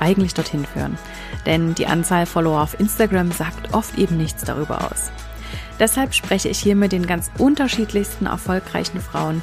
[0.00, 0.98] eigentlich dorthin führen.
[1.46, 5.10] Denn die Anzahl Follower auf Instagram sagt oft eben nichts darüber aus.
[5.78, 9.42] Deshalb spreche ich hier mit den ganz unterschiedlichsten erfolgreichen Frauen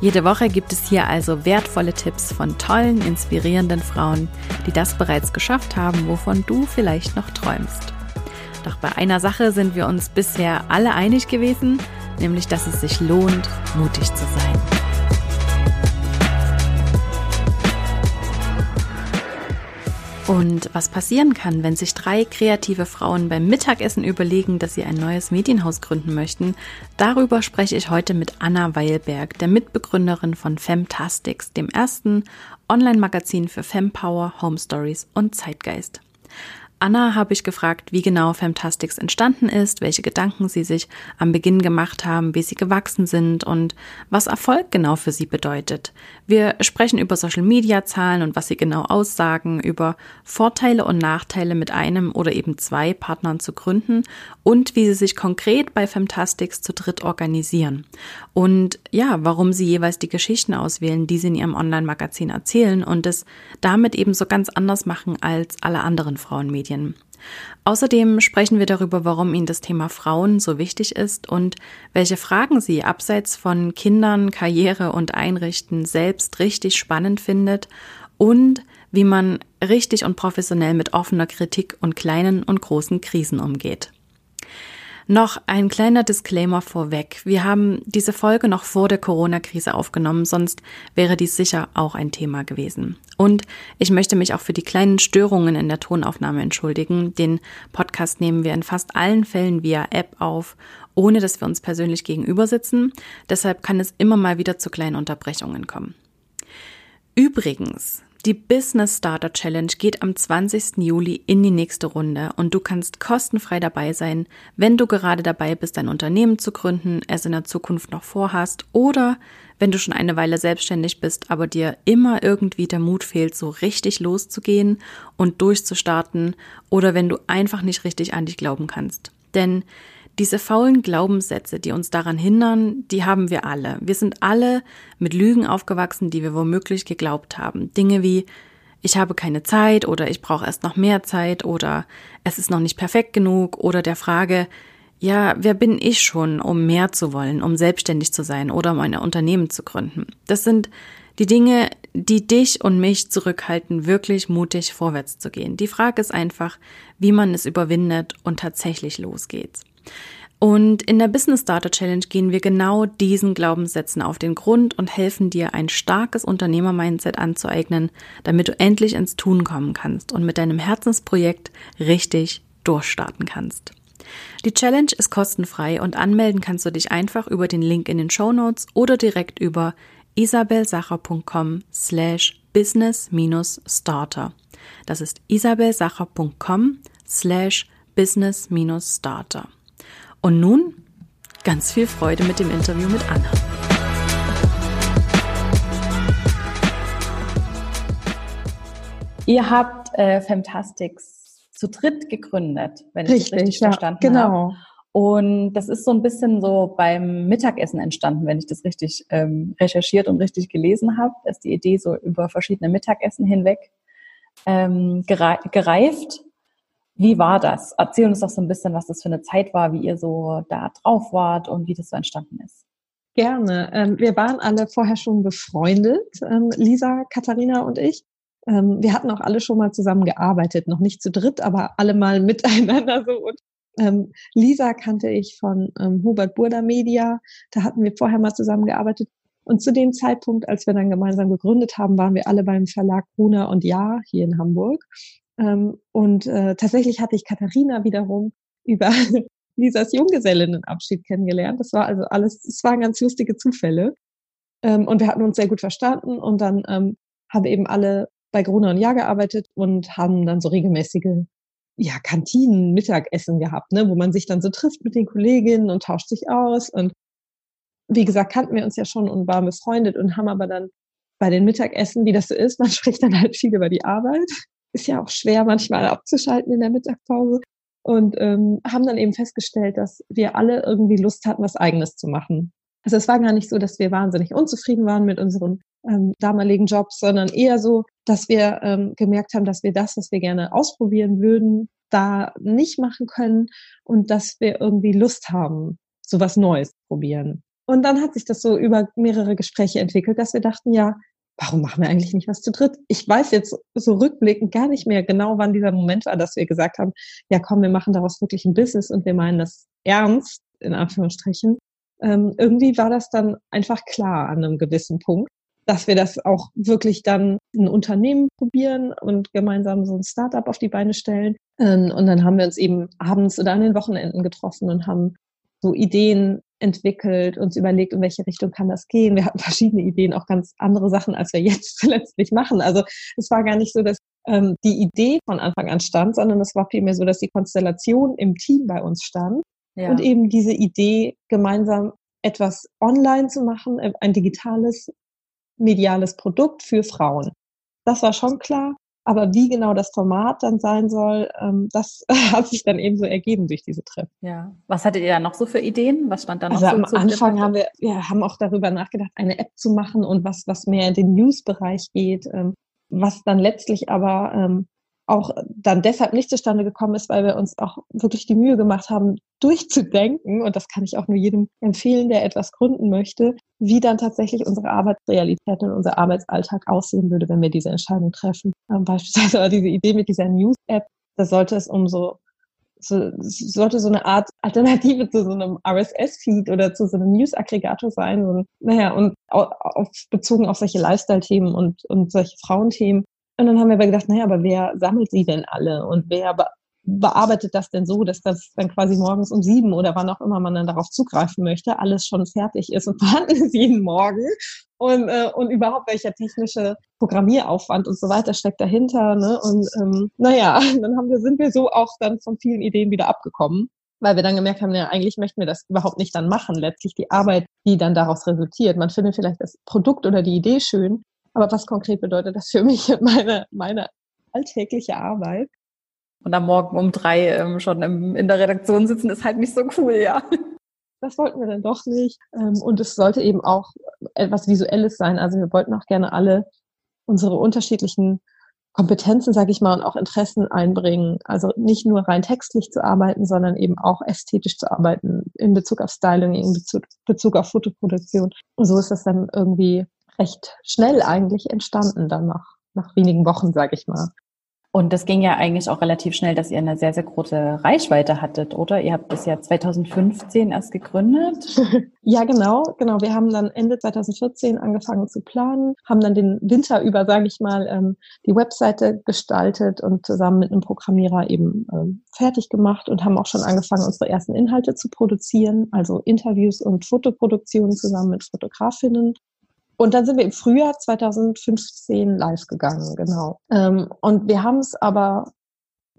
[0.00, 4.28] Jede Woche gibt es hier also wertvolle Tipps von tollen, inspirierenden Frauen,
[4.66, 7.92] die das bereits geschafft haben, wovon du vielleicht noch träumst.
[8.64, 11.80] Doch bei einer Sache sind wir uns bisher alle einig gewesen,
[12.20, 14.77] nämlich dass es sich lohnt, mutig zu sein.
[20.28, 24.96] Und was passieren kann, wenn sich drei kreative Frauen beim Mittagessen überlegen, dass sie ein
[24.96, 26.54] neues Medienhaus gründen möchten,
[26.98, 32.24] darüber spreche ich heute mit Anna Weilberg, der Mitbegründerin von Femtastics, dem ersten
[32.68, 36.02] Online-Magazin für Fempower, Home Stories und Zeitgeist.
[36.80, 41.60] Anna habe ich gefragt, wie genau Femtastics entstanden ist, welche Gedanken sie sich am Beginn
[41.60, 43.74] gemacht haben, wie sie gewachsen sind und
[44.10, 45.92] was Erfolg genau für sie bedeutet.
[46.28, 52.12] Wir sprechen über Social-Media-Zahlen und was sie genau aussagen, über Vorteile und Nachteile mit einem
[52.12, 54.04] oder eben zwei Partnern zu gründen
[54.44, 57.86] und wie sie sich konkret bei Femtastics zu dritt organisieren.
[58.34, 63.04] Und ja, warum sie jeweils die Geschichten auswählen, die sie in ihrem Online-Magazin erzählen und
[63.04, 63.24] es
[63.60, 66.67] damit eben so ganz anders machen als alle anderen Frauenmedien.
[66.68, 66.94] Medien.
[67.64, 71.56] Außerdem sprechen wir darüber, warum Ihnen das Thema Frauen so wichtig ist und
[71.92, 77.68] welche Fragen Sie abseits von Kindern, Karriere und Einrichten selbst richtig spannend findet
[78.16, 78.62] und
[78.92, 83.92] wie man richtig und professionell mit offener Kritik und kleinen und großen Krisen umgeht.
[85.10, 87.22] Noch ein kleiner Disclaimer vorweg.
[87.24, 90.60] Wir haben diese Folge noch vor der Corona-Krise aufgenommen, sonst
[90.94, 92.96] wäre dies sicher auch ein Thema gewesen.
[93.16, 93.44] Und
[93.78, 97.14] ich möchte mich auch für die kleinen Störungen in der Tonaufnahme entschuldigen.
[97.14, 97.40] Den
[97.72, 100.58] Podcast nehmen wir in fast allen Fällen via App auf,
[100.94, 102.92] ohne dass wir uns persönlich gegenüber sitzen.
[103.30, 105.94] Deshalb kann es immer mal wieder zu kleinen Unterbrechungen kommen.
[107.14, 110.78] Übrigens, die Business Starter Challenge geht am 20.
[110.78, 115.54] Juli in die nächste Runde und du kannst kostenfrei dabei sein, wenn du gerade dabei
[115.54, 119.18] bist, ein Unternehmen zu gründen, es in der Zukunft noch vorhast oder
[119.60, 123.50] wenn du schon eine Weile selbstständig bist, aber dir immer irgendwie der Mut fehlt, so
[123.50, 124.78] richtig loszugehen
[125.16, 126.34] und durchzustarten
[126.70, 129.12] oder wenn du einfach nicht richtig an dich glauben kannst.
[129.34, 129.62] Denn
[130.18, 133.78] diese faulen Glaubenssätze, die uns daran hindern, die haben wir alle.
[133.80, 134.62] Wir sind alle
[134.98, 137.72] mit Lügen aufgewachsen, die wir womöglich geglaubt haben.
[137.74, 138.26] Dinge wie
[138.80, 141.84] ich habe keine Zeit oder ich brauche erst noch mehr Zeit oder
[142.24, 144.46] es ist noch nicht perfekt genug oder der Frage,
[145.00, 148.80] ja, wer bin ich schon, um mehr zu wollen, um selbstständig zu sein oder um
[148.80, 150.06] ein Unternehmen zu gründen?
[150.26, 150.70] Das sind
[151.18, 155.56] die Dinge, die dich und mich zurückhalten, wirklich mutig vorwärts zu gehen.
[155.56, 156.58] Die Frage ist einfach,
[156.98, 159.60] wie man es überwindet und tatsächlich losgeht.
[160.40, 164.96] Und in der Business Starter Challenge gehen wir genau diesen Glaubenssätzen auf den Grund und
[164.96, 167.90] helfen dir, ein starkes Unternehmer-Mindset anzueignen,
[168.22, 171.50] damit du endlich ins Tun kommen kannst und mit deinem Herzensprojekt
[171.80, 173.72] richtig durchstarten kannst.
[174.44, 178.10] Die Challenge ist kostenfrei und anmelden kannst du dich einfach über den Link in den
[178.10, 179.74] Show Notes oder direkt über
[180.14, 184.32] isabelsacher.com slash business-starter.
[184.86, 187.66] Das ist isabelsacher.com slash
[187.96, 189.48] business-starter.
[190.20, 190.74] Und nun
[191.44, 193.30] ganz viel Freude mit dem Interview mit Anna.
[199.26, 204.20] Ihr habt äh, Femtastics zu dritt gegründet, wenn ich richtig, das richtig ja, verstanden genau.
[204.20, 204.56] habe.
[204.92, 209.54] Und das ist so ein bisschen so beim Mittagessen entstanden, wenn ich das richtig ähm,
[209.60, 211.14] recherchiert und richtig gelesen habe.
[211.24, 213.70] Da ist die Idee so über verschiedene Mittagessen hinweg
[214.46, 216.24] ähm, gereift.
[216.98, 217.72] Wie war das?
[217.78, 220.42] Erzähl uns doch so ein bisschen, was das für eine Zeit war, wie ihr so
[220.48, 222.66] da drauf wart und wie das so entstanden ist.
[223.14, 223.70] Gerne.
[223.72, 228.04] Ähm, wir waren alle vorher schon befreundet, ähm, Lisa, Katharina und ich.
[228.48, 231.94] Ähm, wir hatten auch alle schon mal zusammen gearbeitet, noch nicht zu dritt, aber alle
[231.94, 233.24] mal miteinander so.
[233.24, 233.40] Und
[234.34, 237.20] Lisa kannte ich von Hubert Burda Media.
[237.52, 239.08] Da hatten wir vorher mal zusammengearbeitet.
[239.44, 243.04] Und zu dem Zeitpunkt, als wir dann gemeinsam gegründet haben, waren wir alle beim Verlag
[243.14, 244.84] Gruner und Ja hier in Hamburg.
[245.38, 248.32] Ähm, und äh, tatsächlich hatte ich Katharina wiederum
[248.64, 248.90] über
[249.56, 251.60] Lisas Junggesellinnenabschied kennengelernt.
[251.60, 253.94] Das war also alles, es waren ganz lustige Zufälle.
[254.62, 256.96] Ähm, und wir hatten uns sehr gut verstanden und dann ähm,
[257.30, 261.24] haben eben alle bei Gruner und Ja gearbeitet und haben dann so regelmäßige
[261.76, 265.84] ja, Kantinen, Mittagessen gehabt, ne, wo man sich dann so trifft mit den Kolleginnen und
[265.84, 266.68] tauscht sich aus.
[266.70, 266.92] Und
[267.88, 270.70] wie gesagt, kannten wir uns ja schon und waren befreundet und haben aber dann
[271.20, 274.28] bei den Mittagessen, wie das so ist, man spricht dann halt viel über die Arbeit.
[274.72, 277.40] Ist ja auch schwer, manchmal abzuschalten in der Mittagspause.
[277.82, 282.06] Und ähm, haben dann eben festgestellt, dass wir alle irgendwie Lust hatten, was Eigenes zu
[282.06, 282.52] machen.
[282.82, 286.66] Also es war gar nicht so, dass wir wahnsinnig unzufrieden waren mit unseren ähm, damaligen
[286.66, 290.52] Jobs, sondern eher so, dass wir ähm, gemerkt haben, dass wir das, was wir gerne
[290.52, 293.46] ausprobieren würden, da nicht machen können
[293.84, 297.42] und dass wir irgendwie Lust haben, so was Neues zu probieren.
[297.66, 300.94] Und dann hat sich das so über mehrere Gespräche entwickelt, dass wir dachten, ja,
[301.38, 302.76] warum machen wir eigentlich nicht was zu dritt?
[302.88, 306.46] Ich weiß jetzt so rückblickend gar nicht mehr genau, wann dieser Moment war, dass wir
[306.46, 306.92] gesagt haben,
[307.30, 311.58] ja komm, wir machen daraus wirklich ein Business und wir meinen das ernst, in Anführungsstrichen.
[312.00, 315.28] Ähm, irgendwie war das dann einfach klar an einem gewissen Punkt
[315.68, 320.56] dass wir das auch wirklich dann ein Unternehmen probieren und gemeinsam so ein Startup auf
[320.58, 321.36] die Beine stellen.
[321.60, 325.14] Ähm, und dann haben wir uns eben abends oder an den Wochenenden getroffen und haben
[325.60, 329.16] so Ideen entwickelt, uns überlegt, in welche Richtung kann das gehen.
[329.16, 332.60] Wir hatten verschiedene Ideen, auch ganz andere Sachen, als wir jetzt letztlich machen.
[332.60, 332.82] Also
[333.16, 336.54] es war gar nicht so, dass ähm, die Idee von Anfang an stand, sondern es
[336.54, 339.42] war vielmehr so, dass die Konstellation im Team bei uns stand
[339.74, 339.90] ja.
[339.90, 344.90] und eben diese Idee, gemeinsam etwas online zu machen, äh, ein digitales
[345.56, 347.32] mediales Produkt für Frauen.
[347.84, 348.76] Das war schon klar.
[349.08, 353.06] Aber wie genau das Format dann sein soll, ähm, das hat sich dann eben so
[353.06, 354.10] ergeben durch diese Treffen.
[354.20, 354.54] Ja.
[354.66, 356.10] Was hattet ihr da noch so für Ideen?
[356.10, 356.94] Was stand da noch also so?
[356.94, 360.42] Am Anfang haben wir, wir haben auch darüber nachgedacht, eine App zu machen und was,
[360.46, 362.52] was mehr in den News-Bereich geht, ähm,
[362.90, 364.68] was dann letztlich aber ähm,
[365.08, 368.90] auch dann deshalb nicht zustande gekommen ist, weil wir uns auch wirklich die Mühe gemacht
[368.90, 373.80] haben, durchzudenken, und das kann ich auch nur jedem empfehlen, der etwas gründen möchte, wie
[373.80, 378.52] dann tatsächlich unsere Arbeitsrealität und unser Arbeitsalltag aussehen würde, wenn wir diese Entscheidung treffen.
[378.70, 382.18] Ähm, beispielsweise diese Idee mit dieser News-App, da sollte es um so
[382.80, 387.90] so, sollte so eine Art Alternative zu so einem RSS-Feed oder zu so einem News-Aggregator
[387.90, 388.24] sein.
[388.24, 393.04] Und, naja, und auf, bezogen auf solche Lifestyle-Themen und, und solche Frauenthemen.
[393.38, 396.34] Und dann haben wir aber gedacht, naja, aber wer sammelt sie denn alle und wer
[396.34, 396.44] be
[396.90, 400.40] bearbeitet das denn so, dass das dann quasi morgens um sieben oder wann auch immer
[400.40, 404.26] man dann darauf zugreifen möchte, alles schon fertig ist und vorhanden ist jeden Morgen
[404.78, 409.16] und, äh, und überhaupt welcher technische Programmieraufwand und so weiter steckt dahinter.
[409.16, 409.38] Ne?
[409.42, 413.08] Und ähm, naja, dann haben wir, sind wir so auch dann von vielen Ideen wieder
[413.08, 413.68] abgekommen
[414.00, 416.54] weil wir dann gemerkt haben, ja, eigentlich möchten wir das überhaupt nicht dann machen.
[416.54, 418.76] Letztlich die Arbeit, die dann daraus resultiert.
[418.76, 421.02] Man findet vielleicht das Produkt oder die Idee schön,
[421.38, 423.88] aber was konkret bedeutet das für mich meine, meine
[424.32, 425.48] alltägliche Arbeit?
[426.24, 429.54] Und am Morgen um drei ähm, schon im, in der Redaktion sitzen, ist halt nicht
[429.54, 430.22] so cool, ja.
[431.00, 432.18] Das wollten wir dann doch nicht.
[432.34, 433.70] Ähm, und es sollte eben auch
[434.14, 435.16] etwas Visuelles sein.
[435.16, 436.46] Also wir wollten auch gerne alle
[437.06, 438.20] unsere unterschiedlichen
[438.72, 441.18] Kompetenzen, sage ich mal, und auch Interessen einbringen.
[441.24, 445.80] Also nicht nur rein textlich zu arbeiten, sondern eben auch ästhetisch zu arbeiten in Bezug
[445.80, 448.30] auf Styling, in Bezug, Bezug auf Fotoproduktion.
[448.56, 449.86] Und so ist das dann irgendwie
[450.18, 454.08] recht schnell eigentlich entstanden dann nach, nach wenigen Wochen, sage ich mal.
[454.70, 458.20] Und das ging ja eigentlich auch relativ schnell, dass ihr eine sehr, sehr große Reichweite
[458.20, 458.80] hattet, oder?
[458.82, 461.58] Ihr habt das ja 2015 erst gegründet.
[462.02, 463.00] ja, genau, genau.
[463.00, 467.40] Wir haben dann Ende 2014 angefangen zu planen, haben dann den Winter über, sage ich
[467.40, 467.96] mal, ähm,
[468.26, 473.26] die Webseite gestaltet und zusammen mit einem Programmierer eben ähm, fertig gemacht und haben auch
[473.26, 479.14] schon angefangen, unsere ersten Inhalte zu produzieren, also Interviews und Fotoproduktionen zusammen mit Fotografinnen
[479.78, 483.38] und dann sind wir im Frühjahr 2015 live gegangen, genau.
[483.50, 485.32] Ähm, und wir haben es aber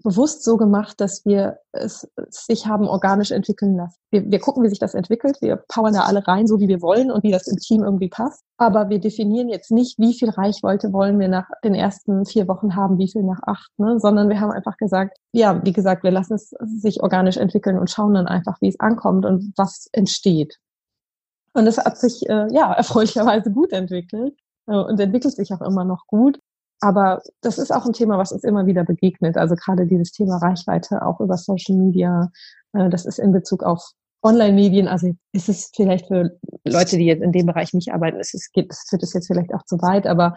[0.02, 3.96] bewusst so gemacht, dass wir es, sich haben organisch entwickeln lassen.
[4.10, 5.38] Wir, wir gucken, wie sich das entwickelt.
[5.40, 8.08] Wir powern da alle rein, so wie wir wollen und wie das im Team irgendwie
[8.08, 8.42] passt.
[8.58, 12.76] Aber wir definieren jetzt nicht, wie viel Reichweite wollen wir nach den ersten vier Wochen
[12.76, 13.98] haben, wie viel nach acht, ne?
[13.98, 17.90] sondern wir haben einfach gesagt, ja, wie gesagt, wir lassen es sich organisch entwickeln und
[17.90, 20.58] schauen dann einfach, wie es ankommt und was entsteht.
[21.52, 24.34] Und es hat sich äh, ja erfreulicherweise gut entwickelt
[24.66, 26.40] äh, und entwickelt sich auch immer noch gut.
[26.80, 29.36] Aber das ist auch ein Thema, was uns immer wieder begegnet.
[29.36, 32.30] Also gerade dieses Thema Reichweite auch über Social Media.
[32.72, 33.92] Äh, das ist in Bezug auf
[34.22, 34.88] Online-Medien.
[34.88, 38.50] Also ist es vielleicht für Leute, die jetzt in dem Bereich nicht arbeiten, ist es
[38.52, 40.06] geht, führt es jetzt vielleicht auch zu weit.
[40.06, 40.34] Aber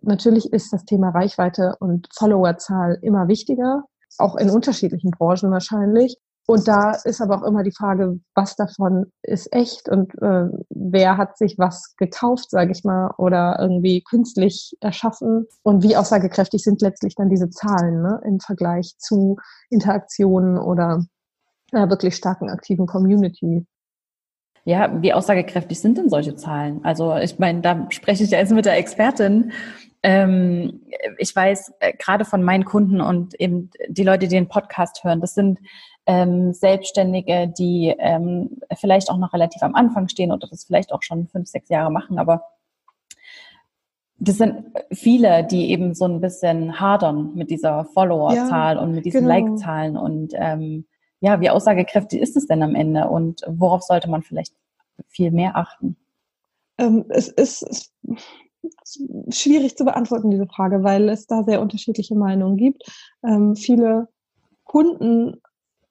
[0.00, 3.84] natürlich ist das Thema Reichweite und Followerzahl immer wichtiger,
[4.18, 6.16] auch in unterschiedlichen Branchen wahrscheinlich.
[6.46, 11.16] Und da ist aber auch immer die Frage, was davon ist echt und äh, wer
[11.16, 16.82] hat sich was gekauft, sage ich mal, oder irgendwie künstlich erschaffen und wie aussagekräftig sind
[16.82, 19.36] letztlich dann diese Zahlen ne, im Vergleich zu
[19.70, 21.04] Interaktionen oder
[21.72, 23.66] einer wirklich starken aktiven Community.
[24.66, 26.80] Ja, wie aussagekräftig sind denn solche Zahlen?
[26.84, 29.52] Also ich meine, da spreche ich ja jetzt mit der Expertin.
[30.04, 30.82] Ähm,
[31.16, 35.22] ich weiß äh, gerade von meinen Kunden und eben die Leute, die den Podcast hören,
[35.22, 35.58] das sind
[36.04, 41.02] ähm, Selbstständige, die ähm, vielleicht auch noch relativ am Anfang stehen oder das vielleicht auch
[41.02, 42.44] schon fünf, sechs Jahre machen, aber
[44.18, 49.06] das sind viele, die eben so ein bisschen hadern mit dieser Follower-Zahl ja, und mit
[49.06, 49.32] diesen genau.
[49.32, 50.84] Like-Zahlen und ähm,
[51.20, 54.52] ja, wie aussagekräftig ist es denn am Ende und worauf sollte man vielleicht
[55.08, 55.96] viel mehr achten?
[56.76, 57.90] Ähm, es ist
[59.30, 62.82] schwierig zu beantworten, diese Frage, weil es da sehr unterschiedliche Meinungen gibt.
[63.24, 64.08] Ähm, viele
[64.64, 65.40] Kunden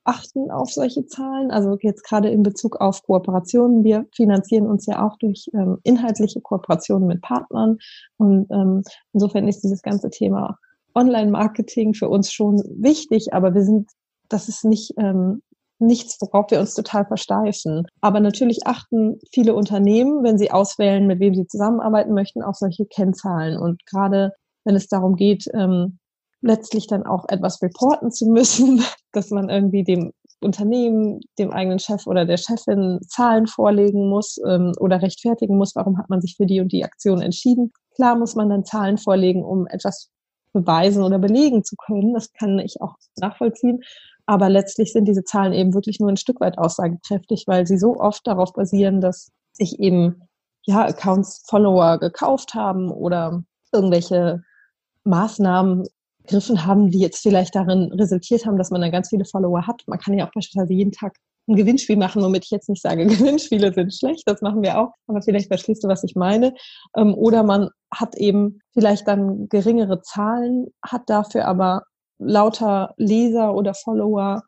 [0.04, 1.52] achten auf solche Zahlen.
[1.52, 3.84] Also jetzt gerade in Bezug auf Kooperationen.
[3.84, 7.78] Wir finanzieren uns ja auch durch ähm, inhaltliche Kooperationen mit Partnern.
[8.18, 10.58] Und ähm, insofern ist dieses ganze Thema
[10.96, 13.90] Online-Marketing für uns schon wichtig, aber wir sind,
[14.30, 15.42] das ist nicht ähm,
[15.86, 17.86] nichts, worauf wir uns total versteifen.
[18.02, 22.86] Aber natürlich achten viele Unternehmen, wenn sie auswählen, mit wem sie zusammenarbeiten möchten, auf solche
[22.86, 23.58] Kennzahlen.
[23.58, 24.32] Und gerade
[24.66, 26.00] wenn es darum geht, ähm,
[26.42, 30.12] letztlich dann auch etwas reporten zu müssen, dass man irgendwie dem
[30.42, 35.98] Unternehmen, dem eigenen Chef oder der Chefin Zahlen vorlegen muss ähm, oder rechtfertigen muss, warum
[35.98, 37.72] hat man sich für die und die Aktion entschieden.
[37.96, 40.10] Klar muss man dann Zahlen vorlegen, um etwas
[40.52, 42.14] beweisen oder belegen zu können.
[42.14, 43.82] Das kann ich auch nachvollziehen.
[44.26, 47.98] Aber letztlich sind diese Zahlen eben wirklich nur ein Stück weit aussagekräftig, weil sie so
[47.98, 50.22] oft darauf basieren, dass sich eben
[50.66, 54.44] ja Accounts Follower gekauft haben oder irgendwelche
[55.04, 55.86] Maßnahmen
[56.24, 59.84] gegriffen haben, die jetzt vielleicht darin resultiert haben, dass man dann ganz viele Follower hat.
[59.88, 61.16] Man kann ja auch beispielsweise jeden Tag
[61.48, 64.94] ein Gewinnspiel machen, womit ich jetzt nicht sage, Gewinnspiele sind schlecht, das machen wir auch,
[65.08, 66.54] aber vielleicht verstehst du, was ich meine.
[66.96, 71.84] Ähm, oder man hat eben vielleicht dann geringere Zahlen, hat dafür aber
[72.20, 74.44] lauter Leser oder Follower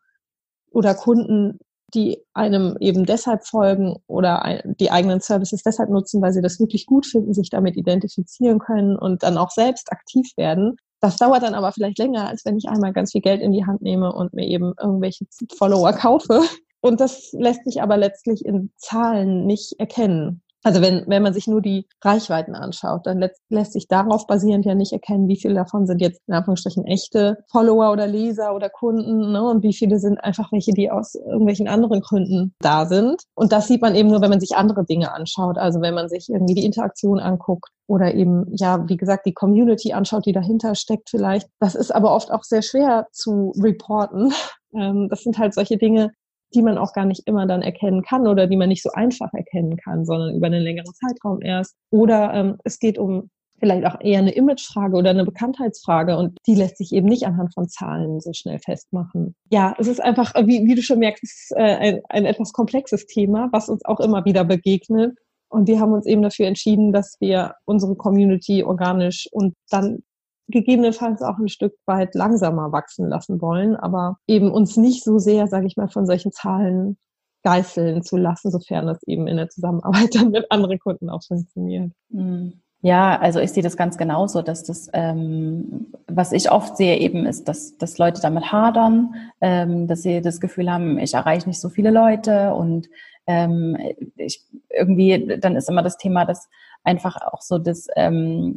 [0.72, 1.60] oder Kunden,
[1.94, 6.86] die einem eben deshalb folgen oder die eigenen Services deshalb nutzen, weil sie das wirklich
[6.86, 10.78] gut finden, sich damit identifizieren können und dann auch selbst aktiv werden.
[11.00, 13.66] Das dauert dann aber vielleicht länger, als wenn ich einmal ganz viel Geld in die
[13.66, 15.26] Hand nehme und mir eben irgendwelche
[15.58, 16.42] Follower kaufe.
[16.82, 20.42] Und das lässt sich aber letztlich in Zahlen nicht erkennen.
[20.66, 24.66] Also wenn, wenn man sich nur die Reichweiten anschaut, dann lässt, lässt sich darauf basierend
[24.66, 28.72] ja nicht erkennen, wie viele davon sind jetzt in Anführungsstrichen echte Follower oder Leser oder
[28.72, 29.48] Kunden ne?
[29.48, 33.22] und wie viele sind einfach welche, die aus irgendwelchen anderen Gründen da sind.
[33.36, 35.60] Und das sieht man eben nur, wenn man sich andere Dinge anschaut.
[35.60, 39.94] Also wenn man sich irgendwie die Interaktion anguckt oder eben, ja, wie gesagt, die Community
[39.94, 41.48] anschaut, die dahinter steckt vielleicht.
[41.60, 44.34] Das ist aber oft auch sehr schwer zu reporten.
[44.74, 46.12] Ähm, das sind halt solche Dinge,
[46.54, 49.34] die man auch gar nicht immer dann erkennen kann oder die man nicht so einfach
[49.34, 51.76] erkennen kann, sondern über einen längeren Zeitraum erst.
[51.92, 56.56] Oder ähm, es geht um vielleicht auch eher eine Imagefrage oder eine Bekanntheitsfrage und die
[56.56, 59.36] lässt sich eben nicht anhand von Zahlen so schnell festmachen.
[59.50, 62.54] Ja, es ist einfach, wie, wie du schon merkst, es ist äh, ein, ein etwas
[62.54, 65.18] komplexes Thema, was uns auch immer wieder begegnet.
[65.48, 70.00] Und wir haben uns eben dafür entschieden, dass wir unsere Community organisch und dann
[70.48, 75.48] gegebenenfalls auch ein Stück weit langsamer wachsen lassen wollen, aber eben uns nicht so sehr,
[75.48, 76.98] sage ich mal, von solchen Zahlen
[77.44, 81.92] geißeln zu lassen, sofern das eben in der Zusammenarbeit dann mit anderen Kunden auch funktioniert.
[82.10, 82.62] Mhm.
[82.82, 87.26] Ja, also ich sehe das ganz genauso, dass das, ähm, was ich oft sehe eben
[87.26, 91.60] ist, dass, dass Leute damit hadern, ähm, dass sie das Gefühl haben, ich erreiche nicht
[91.60, 92.88] so viele Leute und
[93.26, 93.76] ähm,
[94.18, 96.48] ich irgendwie, dann ist immer das Thema, dass
[96.84, 98.56] einfach auch so das, ähm,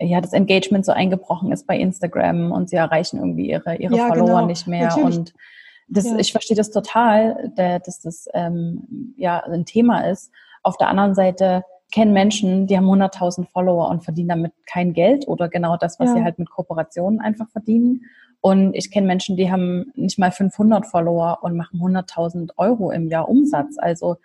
[0.00, 4.08] ja, das Engagement so eingebrochen ist bei Instagram und sie erreichen irgendwie ihre, ihre ja,
[4.08, 4.46] Follower genau.
[4.46, 4.88] nicht mehr.
[4.88, 5.18] Natürlich.
[5.18, 5.34] Und
[5.88, 6.16] das, ja.
[6.18, 10.32] ich verstehe das total, dass das ähm, ja ein Thema ist.
[10.62, 15.26] Auf der anderen Seite kennen Menschen, die haben 100.000 Follower und verdienen damit kein Geld
[15.26, 16.16] oder genau das, was ja.
[16.16, 18.02] sie halt mit Kooperationen einfach verdienen.
[18.40, 23.08] Und ich kenne Menschen, die haben nicht mal 500 Follower und machen 100.000 Euro im
[23.08, 23.76] Jahr Umsatz.
[23.76, 24.16] Also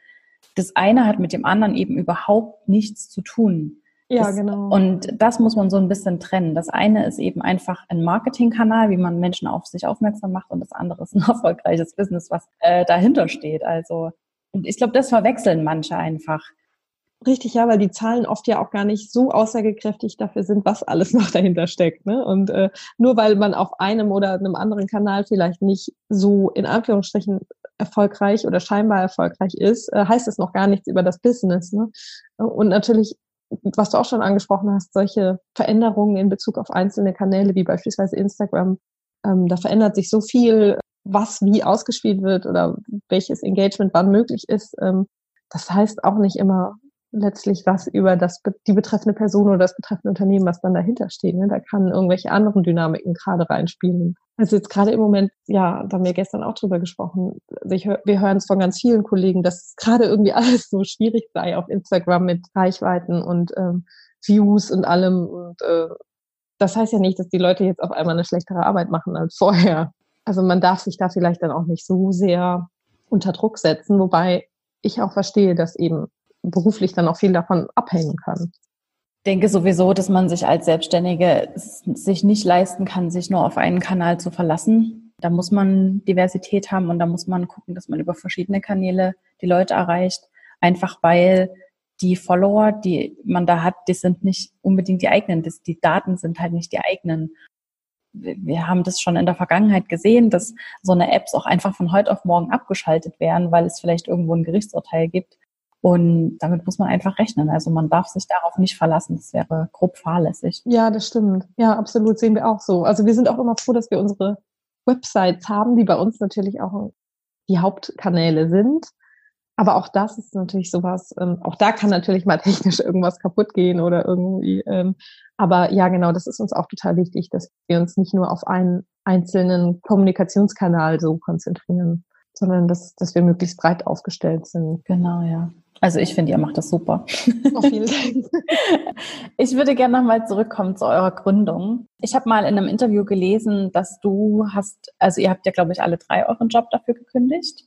[0.55, 3.81] das eine hat mit dem anderen eben überhaupt nichts zu tun.
[4.07, 4.69] Ja, das, genau.
[4.69, 6.53] Und das muss man so ein bisschen trennen.
[6.53, 10.59] Das eine ist eben einfach ein Marketingkanal, wie man Menschen auf sich aufmerksam macht, und
[10.59, 13.63] das andere ist ein erfolgreiches Business, was äh, dahinter steht.
[13.63, 14.11] Also,
[14.51, 16.41] und ich glaube, das verwechseln manche einfach.
[17.25, 20.83] Richtig, ja, weil die Zahlen oft ja auch gar nicht so aussagekräftig dafür sind, was
[20.83, 22.05] alles noch dahinter steckt.
[22.05, 22.23] Ne?
[22.23, 26.67] Und äh, nur weil man auf einem oder einem anderen Kanal vielleicht nicht so in
[26.67, 27.39] Anführungsstrichen
[27.79, 31.71] erfolgreich oder scheinbar erfolgreich ist, äh, heißt es noch gar nichts über das Business.
[31.71, 31.89] Ne?
[32.37, 33.17] Und natürlich
[33.49, 38.15] was du auch schon angesprochen hast, solche Veränderungen in Bezug auf einzelne Kanäle wie beispielsweise
[38.15, 38.77] Instagram,
[39.25, 42.77] ähm, da verändert sich so viel was wie ausgespielt wird oder
[43.09, 45.07] welches Engagement wann möglich ist, ähm,
[45.49, 46.75] das heißt auch nicht immer
[47.15, 51.35] letztlich was über das, die betreffende Person oder das betreffende Unternehmen, was dann dahinter steht.
[51.35, 51.47] Ne?
[51.47, 54.15] Da kann irgendwelche anderen Dynamiken gerade reinspielen.
[54.37, 57.39] Also jetzt gerade im Moment, ja, da haben wir gestern auch drüber gesprochen.
[57.61, 61.57] Also wir hören es von ganz vielen Kollegen, dass gerade irgendwie alles so schwierig sei
[61.57, 63.85] auf Instagram mit Reichweiten und ähm,
[64.25, 65.25] Views und allem.
[65.25, 65.87] Und äh,
[66.57, 69.37] das heißt ja nicht, dass die Leute jetzt auf einmal eine schlechtere Arbeit machen als
[69.37, 69.91] vorher.
[70.25, 72.67] Also man darf sich da vielleicht dann auch nicht so sehr
[73.07, 74.47] unter Druck setzen, wobei
[74.81, 76.07] ich auch verstehe, dass eben
[76.51, 78.51] beruflich dann auch viel davon abhängen kann.
[78.53, 83.57] Ich denke sowieso, dass man sich als Selbstständige sich nicht leisten kann, sich nur auf
[83.57, 85.13] einen Kanal zu verlassen.
[85.19, 89.15] Da muss man Diversität haben und da muss man gucken, dass man über verschiedene Kanäle
[89.41, 90.29] die Leute erreicht.
[90.59, 91.49] Einfach weil
[92.01, 95.43] die Follower, die man da hat, die sind nicht unbedingt die eigenen.
[95.65, 97.35] Die Daten sind halt nicht die eigenen.
[98.13, 101.91] Wir haben das schon in der Vergangenheit gesehen, dass so eine Apps auch einfach von
[101.91, 105.37] heute auf morgen abgeschaltet werden, weil es vielleicht irgendwo ein Gerichtsurteil gibt.
[105.85, 107.47] Und damit muss man einfach rechnen.
[107.47, 109.17] Also man darf sich darauf nicht verlassen.
[109.17, 110.63] Das wäre grob fahrlässig.
[110.65, 111.47] Ja, das stimmt.
[111.57, 112.17] Ja, absolut.
[112.17, 112.85] Sehen wir auch so.
[112.85, 114.39] Also wir sind auch immer froh, dass wir unsere
[114.87, 116.91] Websites haben, die bei uns natürlich auch
[117.49, 118.87] die Hauptkanäle sind.
[119.57, 123.53] Aber auch das ist natürlich sowas, ähm, auch da kann natürlich mal technisch irgendwas kaputt
[123.53, 124.61] gehen oder irgendwie.
[124.61, 124.95] Ähm,
[125.37, 128.47] aber ja, genau, das ist uns auch total wichtig, dass wir uns nicht nur auf
[128.47, 134.83] einen einzelnen Kommunikationskanal so konzentrieren, sondern dass, dass wir möglichst breit aufgestellt sind.
[134.85, 135.51] Genau, ja.
[135.81, 137.05] Also ich finde, ihr macht das super.
[137.53, 138.25] Oh, vielen Dank.
[139.37, 141.87] Ich würde gerne nochmal zurückkommen zu eurer Gründung.
[141.99, 145.73] Ich habe mal in einem Interview gelesen, dass du hast, also ihr habt ja, glaube
[145.73, 147.65] ich, alle drei euren Job dafür gekündigt.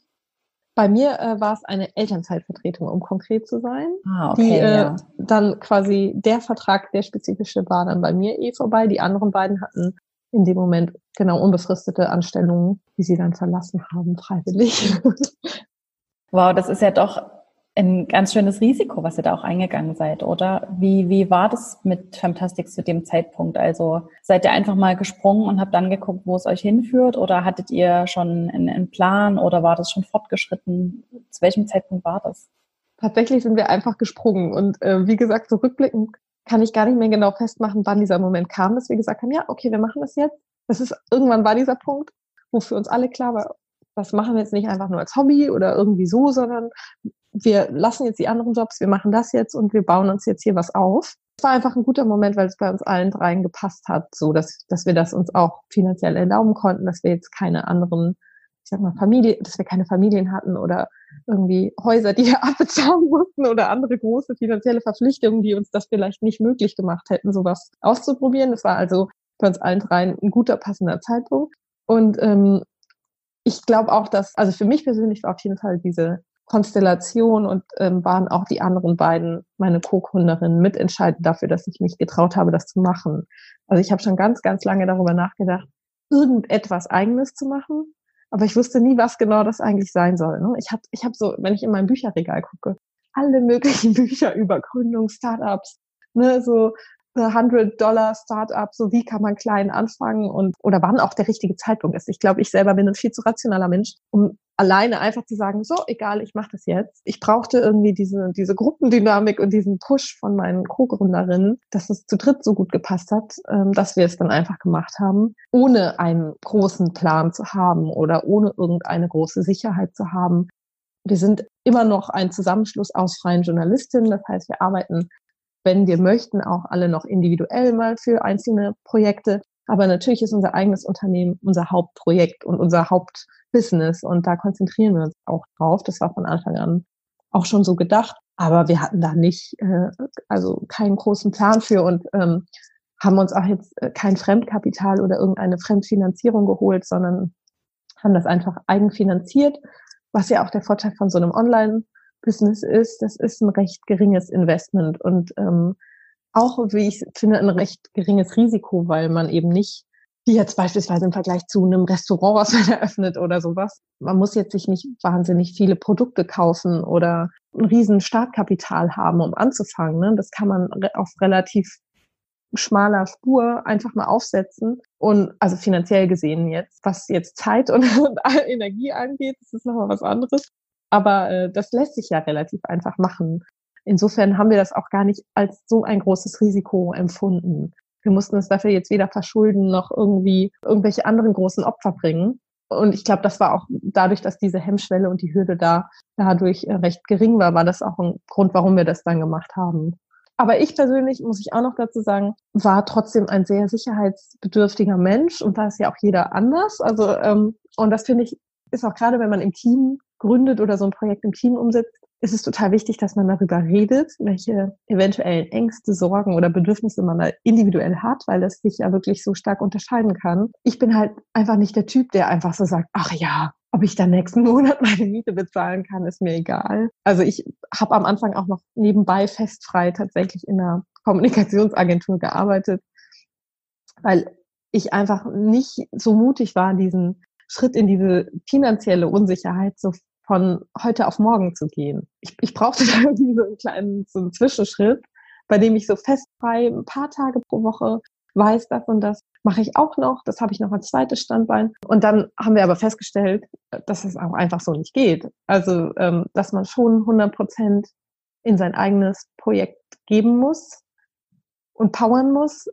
[0.75, 3.88] Bei mir äh, war es eine Elternzeitvertretung, um konkret zu sein.
[4.07, 4.97] Ah, okay, die äh, ja.
[5.19, 8.87] dann quasi der Vertrag, der spezifische, war dann bei mir eh vorbei.
[8.87, 9.97] Die anderen beiden hatten
[10.33, 14.94] in dem Moment genau unbefristete Anstellungen, die sie dann verlassen haben, freiwillig.
[16.31, 17.23] Wow, das ist ja doch
[17.79, 20.67] ein ganz schönes Risiko, was ihr da auch eingegangen seid, oder?
[20.79, 23.57] Wie, wie war das mit Fantastics zu dem Zeitpunkt?
[23.57, 27.17] Also seid ihr einfach mal gesprungen und habt dann geguckt, wo es euch hinführt?
[27.17, 31.05] Oder hattet ihr schon einen, einen Plan oder war das schon fortgeschritten?
[31.31, 32.49] Zu welchem Zeitpunkt war das?
[32.97, 34.53] Tatsächlich sind wir einfach gesprungen.
[34.53, 38.49] Und äh, wie gesagt, zurückblickend kann ich gar nicht mehr genau festmachen, wann dieser Moment
[38.49, 40.37] kam, dass wir gesagt haben, ja, okay, wir machen das jetzt.
[40.67, 42.11] Das ist, irgendwann war dieser Punkt,
[42.51, 43.55] wo für uns alle klar war,
[43.95, 46.71] das machen wir jetzt nicht einfach nur als Hobby oder irgendwie so, sondern
[47.33, 50.43] wir lassen jetzt die anderen Jobs, wir machen das jetzt und wir bauen uns jetzt
[50.43, 51.14] hier was auf.
[51.37, 54.33] Es war einfach ein guter Moment, weil es bei uns allen dreien gepasst hat, so
[54.33, 58.17] dass, dass wir das uns auch finanziell erlauben konnten, dass wir jetzt keine anderen,
[58.64, 60.88] ich sag mal, Familie, dass wir keine Familien hatten oder
[61.27, 66.23] irgendwie Häuser, die wir abbezahlen mussten oder andere große finanzielle Verpflichtungen, die uns das vielleicht
[66.23, 68.51] nicht möglich gemacht hätten, sowas auszuprobieren.
[68.51, 71.55] Das war also bei uns allen dreien ein guter, passender Zeitpunkt.
[71.87, 72.62] Und ähm,
[73.45, 77.63] ich glaube auch, dass, also für mich persönlich war auf jeden Fall diese Konstellation und
[77.79, 82.51] ähm, waren auch die anderen beiden, meine Co-Gründerinnen, mitentscheidend dafür, dass ich mich getraut habe,
[82.51, 83.27] das zu machen.
[83.67, 85.69] Also ich habe schon ganz, ganz lange darüber nachgedacht,
[86.11, 87.95] irgendetwas Eigenes zu machen,
[88.31, 90.41] aber ich wusste nie, was genau das eigentlich sein soll.
[90.41, 90.55] Ne?
[90.59, 92.79] Ich habe ich hab so, wenn ich in mein Bücherregal gucke,
[93.13, 95.79] alle möglichen Bücher über Gründung, Startups,
[96.15, 96.73] ne, so
[97.26, 102.09] 100-Dollar-Startup, so wie kann man klein anfangen und oder wann auch der richtige Zeitpunkt ist.
[102.09, 105.62] Ich glaube, ich selber bin ein viel zu rationaler Mensch, um alleine einfach zu sagen,
[105.62, 107.00] so, egal, ich mache das jetzt.
[107.04, 112.16] Ich brauchte irgendwie diese, diese Gruppendynamik und diesen Push von meinen Co-Gründerinnen, dass es zu
[112.16, 116.35] dritt so gut gepasst hat, ähm, dass wir es dann einfach gemacht haben, ohne einen
[116.44, 120.48] großen Plan zu haben oder ohne irgendeine große Sicherheit zu haben.
[121.04, 124.11] Wir sind immer noch ein Zusammenschluss aus freien Journalistinnen.
[124.11, 125.09] Das heißt, wir arbeiten
[125.64, 129.42] wenn wir möchten, auch alle noch individuell mal für einzelne Projekte.
[129.66, 134.03] Aber natürlich ist unser eigenes Unternehmen unser Hauptprojekt und unser Hauptbusiness.
[134.03, 135.83] Und da konzentrieren wir uns auch drauf.
[135.83, 136.87] Das war von Anfang an
[137.31, 138.16] auch schon so gedacht.
[138.37, 139.90] Aber wir hatten da nicht, äh,
[140.29, 142.47] also keinen großen Plan für und ähm,
[143.03, 147.35] haben uns auch jetzt äh, kein Fremdkapital oder irgendeine Fremdfinanzierung geholt, sondern
[148.03, 149.59] haben das einfach eigenfinanziert,
[150.12, 151.85] was ja auch der Vorteil von so einem Online-
[152.22, 155.76] Business ist, das ist ein recht geringes Investment und ähm,
[156.33, 159.85] auch, wie ich finde, ein recht geringes Risiko, weil man eben nicht,
[160.26, 164.35] wie jetzt beispielsweise im Vergleich zu einem Restaurant, was man eröffnet oder sowas, man muss
[164.35, 169.98] jetzt sich nicht wahnsinnig viele Produkte kaufen oder ein riesen Startkapital haben, um anzufangen.
[170.00, 170.14] Ne?
[170.16, 171.78] Das kann man auf relativ
[172.54, 174.81] schmaler Spur einfach mal aufsetzen.
[174.98, 179.88] Und also finanziell gesehen jetzt, was jetzt Zeit und, und Energie angeht, das ist nochmal
[179.88, 180.50] was anderes.
[180.90, 183.44] Aber äh, das lässt sich ja relativ einfach machen.
[183.85, 187.72] Insofern haben wir das auch gar nicht als so ein großes Risiko empfunden.
[188.03, 192.40] Wir mussten es dafür jetzt weder verschulden noch irgendwie irgendwelche anderen großen Opfer bringen.
[192.70, 196.64] und ich glaube, das war auch dadurch, dass diese Hemmschwelle und die Hürde da dadurch
[196.64, 199.98] äh, recht gering war, war das auch ein Grund, warum wir das dann gemacht haben.
[200.37, 205.42] Aber ich persönlich, muss ich auch noch dazu sagen, war trotzdem ein sehr sicherheitsbedürftiger Mensch
[205.42, 206.81] und da ist ja auch jeder anders.
[206.81, 208.38] Also, ähm, und das finde ich,
[208.70, 211.98] ist auch gerade, wenn man im Team gründet oder so ein Projekt im Team umsetzt,
[212.20, 217.18] ist es total wichtig, dass man darüber redet, welche eventuellen Ängste, Sorgen oder Bedürfnisse man
[217.18, 220.50] da individuell hat, weil das sich ja wirklich so stark unterscheiden kann.
[220.64, 223.94] Ich bin halt einfach nicht der Typ, der einfach so sagt, ach ja, ob ich
[223.94, 226.90] dann nächsten Monat meine Miete bezahlen kann, ist mir egal.
[227.04, 232.83] Also ich habe am Anfang auch noch nebenbei festfrei tatsächlich in einer Kommunikationsagentur gearbeitet,
[234.02, 234.37] weil
[234.72, 239.92] ich einfach nicht so mutig war, diesen Schritt in diese finanzielle Unsicherheit so
[240.29, 242.07] von heute auf morgen zu gehen.
[242.21, 245.05] Ich, ich brauchte da irgendwie so einen kleinen so einen Zwischenschritt,
[245.49, 248.01] bei dem ich so festfrei ein paar Tage pro Woche
[248.35, 250.23] weiß, das und das mache ich auch noch.
[250.25, 251.73] Das habe ich noch als zweites Standbein.
[251.87, 253.45] Und dann haben wir aber festgestellt,
[253.87, 255.27] dass es auch einfach so nicht geht.
[255.47, 257.88] Also, ähm, dass man schon 100 Prozent
[258.45, 260.83] in sein eigenes Projekt geben muss
[261.73, 262.67] und powern muss,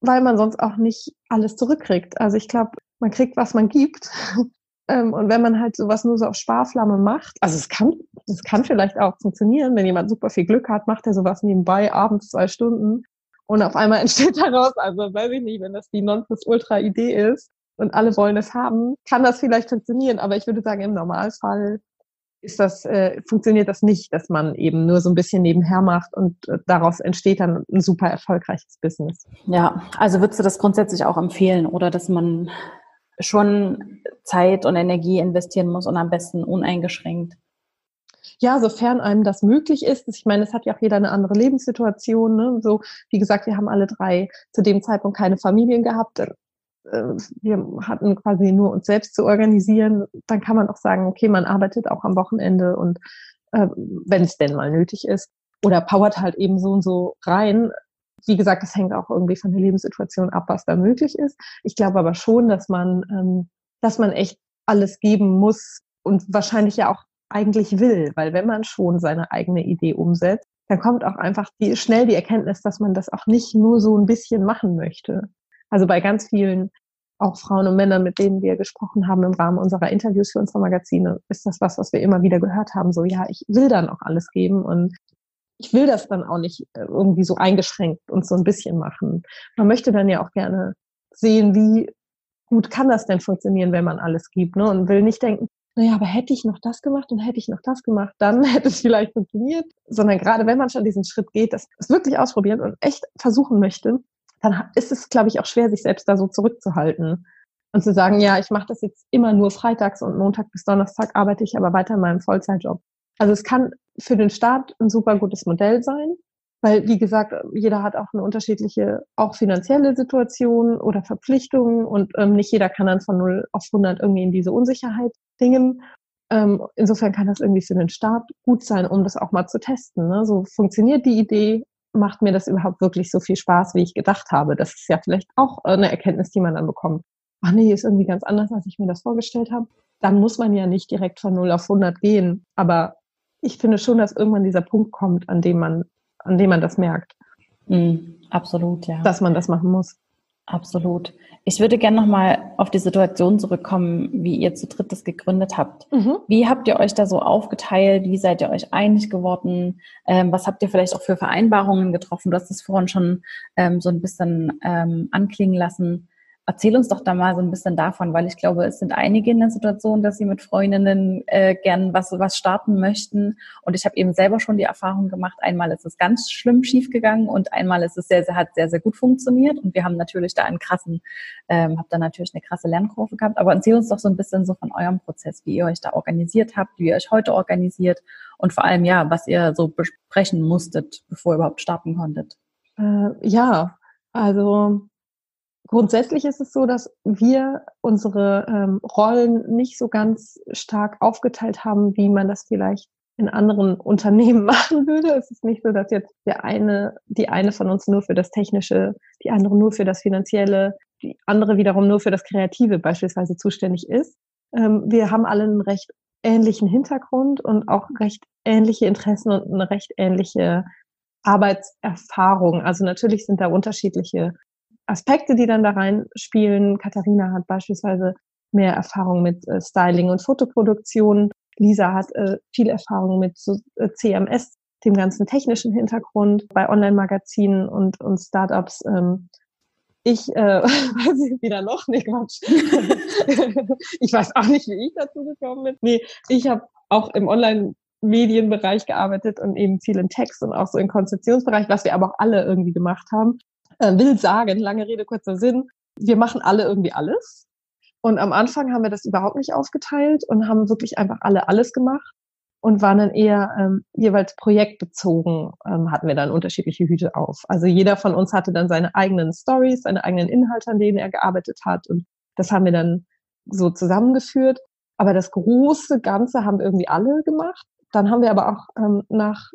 [0.00, 2.20] weil man sonst auch nicht alles zurückkriegt.
[2.20, 4.10] Also ich glaube, man kriegt, was man gibt.
[4.90, 7.94] Ähm, und wenn man halt sowas nur so auf Sparflamme macht, also es kann,
[8.26, 11.92] es kann vielleicht auch funktionieren, wenn jemand super viel Glück hat, macht er sowas nebenbei
[11.92, 13.04] abends zwei Stunden
[13.46, 17.94] und auf einmal entsteht daraus, also weiß ich nicht, wenn das die Nonplusultra-Idee ist und
[17.94, 20.18] alle wollen es haben, kann das vielleicht funktionieren.
[20.18, 21.78] Aber ich würde sagen, im Normalfall
[22.42, 26.16] ist das, äh, funktioniert das nicht, dass man eben nur so ein bisschen nebenher macht
[26.16, 29.24] und äh, daraus entsteht dann ein super erfolgreiches Business.
[29.46, 32.50] Ja, also würdest du das grundsätzlich auch empfehlen oder dass man
[33.20, 37.34] schon Zeit und Energie investieren muss und am besten uneingeschränkt.
[38.38, 40.08] Ja, sofern einem das möglich ist.
[40.08, 42.36] Ich meine, es hat ja auch jeder eine andere Lebenssituation.
[42.36, 42.60] Ne?
[42.62, 42.80] So,
[43.10, 46.20] wie gesagt, wir haben alle drei zu dem Zeitpunkt keine Familien gehabt.
[46.20, 46.32] Äh,
[46.84, 50.06] wir hatten quasi nur uns selbst zu organisieren.
[50.26, 52.98] Dann kann man auch sagen, okay, man arbeitet auch am Wochenende und
[53.52, 55.30] äh, wenn es denn mal nötig ist.
[55.62, 57.70] Oder powert halt eben so und so rein
[58.26, 61.38] wie gesagt, das hängt auch irgendwie von der Lebenssituation ab, was da möglich ist.
[61.62, 63.48] Ich glaube aber schon, dass man, ähm,
[63.80, 68.64] dass man echt alles geben muss und wahrscheinlich ja auch eigentlich will, weil wenn man
[68.64, 72.94] schon seine eigene Idee umsetzt, dann kommt auch einfach die, schnell die Erkenntnis, dass man
[72.94, 75.28] das auch nicht nur so ein bisschen machen möchte.
[75.68, 76.70] Also bei ganz vielen
[77.18, 80.58] auch Frauen und Männern, mit denen wir gesprochen haben im Rahmen unserer Interviews für unsere
[80.58, 82.92] Magazine, ist das was, was wir immer wieder gehört haben.
[82.92, 84.96] So, ja, ich will dann auch alles geben und
[85.60, 89.22] ich will das dann auch nicht äh, irgendwie so eingeschränkt und so ein bisschen machen.
[89.56, 90.74] Man möchte dann ja auch gerne
[91.14, 91.90] sehen, wie
[92.46, 94.68] gut kann das denn funktionieren, wenn man alles gibt, ne?
[94.68, 97.60] Und will nicht denken, naja, aber hätte ich noch das gemacht und hätte ich noch
[97.62, 99.66] das gemacht, dann hätte es vielleicht funktioniert.
[99.86, 103.98] Sondern gerade wenn man schon diesen Schritt geht, das, wirklich ausprobieren und echt versuchen möchte,
[104.40, 107.26] dann ist es, glaube ich, auch schwer, sich selbst da so zurückzuhalten
[107.72, 111.10] und zu sagen, ja, ich mache das jetzt immer nur freitags und Montag bis Donnerstag
[111.14, 112.80] arbeite ich aber weiter in meinem Vollzeitjob.
[113.18, 113.70] Also es kann
[114.00, 116.14] für den Staat ein super gutes Modell sein,
[116.62, 122.34] weil, wie gesagt, jeder hat auch eine unterschiedliche, auch finanzielle Situation oder Verpflichtungen und ähm,
[122.34, 125.82] nicht jeder kann dann von 0 auf 100 irgendwie in diese Unsicherheit dingen.
[126.30, 129.58] Ähm, insofern kann das irgendwie für den Staat gut sein, um das auch mal zu
[129.58, 130.08] testen.
[130.08, 130.24] Ne?
[130.26, 134.30] So funktioniert die Idee, macht mir das überhaupt wirklich so viel Spaß, wie ich gedacht
[134.30, 134.54] habe.
[134.54, 137.02] Das ist ja vielleicht auch eine Erkenntnis, die man dann bekommt.
[137.42, 139.66] Ach nee, ist irgendwie ganz anders, als ich mir das vorgestellt habe.
[140.00, 142.44] Dann muss man ja nicht direkt von 0 auf 100 gehen.
[142.54, 142.96] Aber
[143.40, 145.84] ich finde schon, dass irgendwann dieser Punkt kommt, an dem man,
[146.18, 147.14] an dem man das merkt.
[147.66, 147.96] Mm,
[148.30, 149.02] absolut, ja.
[149.02, 149.96] Dass man das machen muss.
[150.46, 151.14] Absolut.
[151.44, 155.90] Ich würde gerne nochmal auf die Situation zurückkommen, wie ihr zu dritt das gegründet habt.
[155.92, 156.18] Mhm.
[156.26, 158.04] Wie habt ihr euch da so aufgeteilt?
[158.04, 159.80] Wie seid ihr euch einig geworden?
[160.06, 162.30] Ähm, was habt ihr vielleicht auch für Vereinbarungen getroffen?
[162.30, 163.22] Du hast es vorhin schon
[163.56, 166.08] ähm, so ein bisschen ähm, anklingen lassen.
[166.50, 169.30] Erzähl uns doch da mal so ein bisschen davon, weil ich glaube, es sind einige
[169.30, 173.38] in der Situation, dass sie mit Freundinnen äh, gern was, was starten möchten.
[173.62, 177.28] Und ich habe eben selber schon die Erfahrung gemacht, einmal ist es ganz schlimm schiefgegangen
[177.28, 179.60] und einmal ist es sehr, sehr, hat sehr, sehr gut funktioniert.
[179.60, 181.02] Und wir haben natürlich da einen krassen,
[181.48, 183.38] ähm, habt da natürlich eine krasse Lernkurve gehabt.
[183.38, 185.92] Aber erzähl uns doch so ein bisschen so von eurem Prozess, wie ihr euch da
[185.92, 188.00] organisiert habt, wie ihr euch heute organisiert
[188.38, 192.38] und vor allem ja, was ihr so besprechen musstet, bevor ihr überhaupt starten konntet.
[192.76, 193.78] Äh, ja,
[194.12, 194.89] also
[195.70, 201.96] Grundsätzlich ist es so, dass wir unsere ähm, Rollen nicht so ganz stark aufgeteilt haben,
[201.96, 205.14] wie man das vielleicht in anderen Unternehmen machen würde.
[205.14, 208.32] Es ist nicht so, dass jetzt der eine, die eine von uns nur für das
[208.32, 213.36] Technische, die andere nur für das Finanzielle, die andere wiederum nur für das Kreative beispielsweise
[213.36, 214.16] zuständig ist.
[214.52, 215.92] Ähm, wir haben alle einen recht
[216.24, 220.64] ähnlichen Hintergrund und auch recht ähnliche Interessen und eine recht ähnliche
[221.22, 222.60] Arbeitserfahrung.
[222.60, 224.32] Also natürlich sind da unterschiedliche
[224.90, 226.78] Aspekte, die dann da reinspielen.
[226.78, 228.14] Katharina hat beispielsweise
[228.52, 231.30] mehr Erfahrung mit äh, Styling und Fotoproduktion.
[231.58, 233.38] Lisa hat äh, viel Erfahrung mit
[233.76, 238.80] äh, CMS, dem ganzen technischen Hintergrund bei Online-Magazinen und, und Startups.
[238.86, 239.28] Ähm,
[240.02, 242.40] ich äh, weiß ich wieder noch nicht, Quatsch.
[244.00, 245.76] ich weiß auch nicht, wie ich dazu gekommen bin.
[245.82, 250.78] Nee, ich habe auch im Online-Medienbereich gearbeitet und eben viel in Text und auch so
[250.78, 253.38] im Konzeptionsbereich, was wir aber auch alle irgendwie gemacht haben.
[253.80, 257.46] Äh, will sagen, lange Rede, kurzer Sinn, wir machen alle irgendwie alles.
[258.02, 261.72] Und am Anfang haben wir das überhaupt nicht aufgeteilt und haben wirklich einfach alle alles
[261.72, 262.12] gemacht
[262.60, 267.42] und waren dann eher ähm, jeweils projektbezogen, ähm, hatten wir dann unterschiedliche Hüte auf.
[267.48, 271.10] Also jeder von uns hatte dann seine eigenen Stories, seine eigenen Inhalte, an denen er
[271.10, 273.06] gearbeitet hat und das haben wir dann
[273.46, 274.58] so zusammengeführt.
[274.96, 277.66] Aber das große Ganze haben irgendwie alle gemacht.
[277.92, 279.50] Dann haben wir aber auch ähm, nach,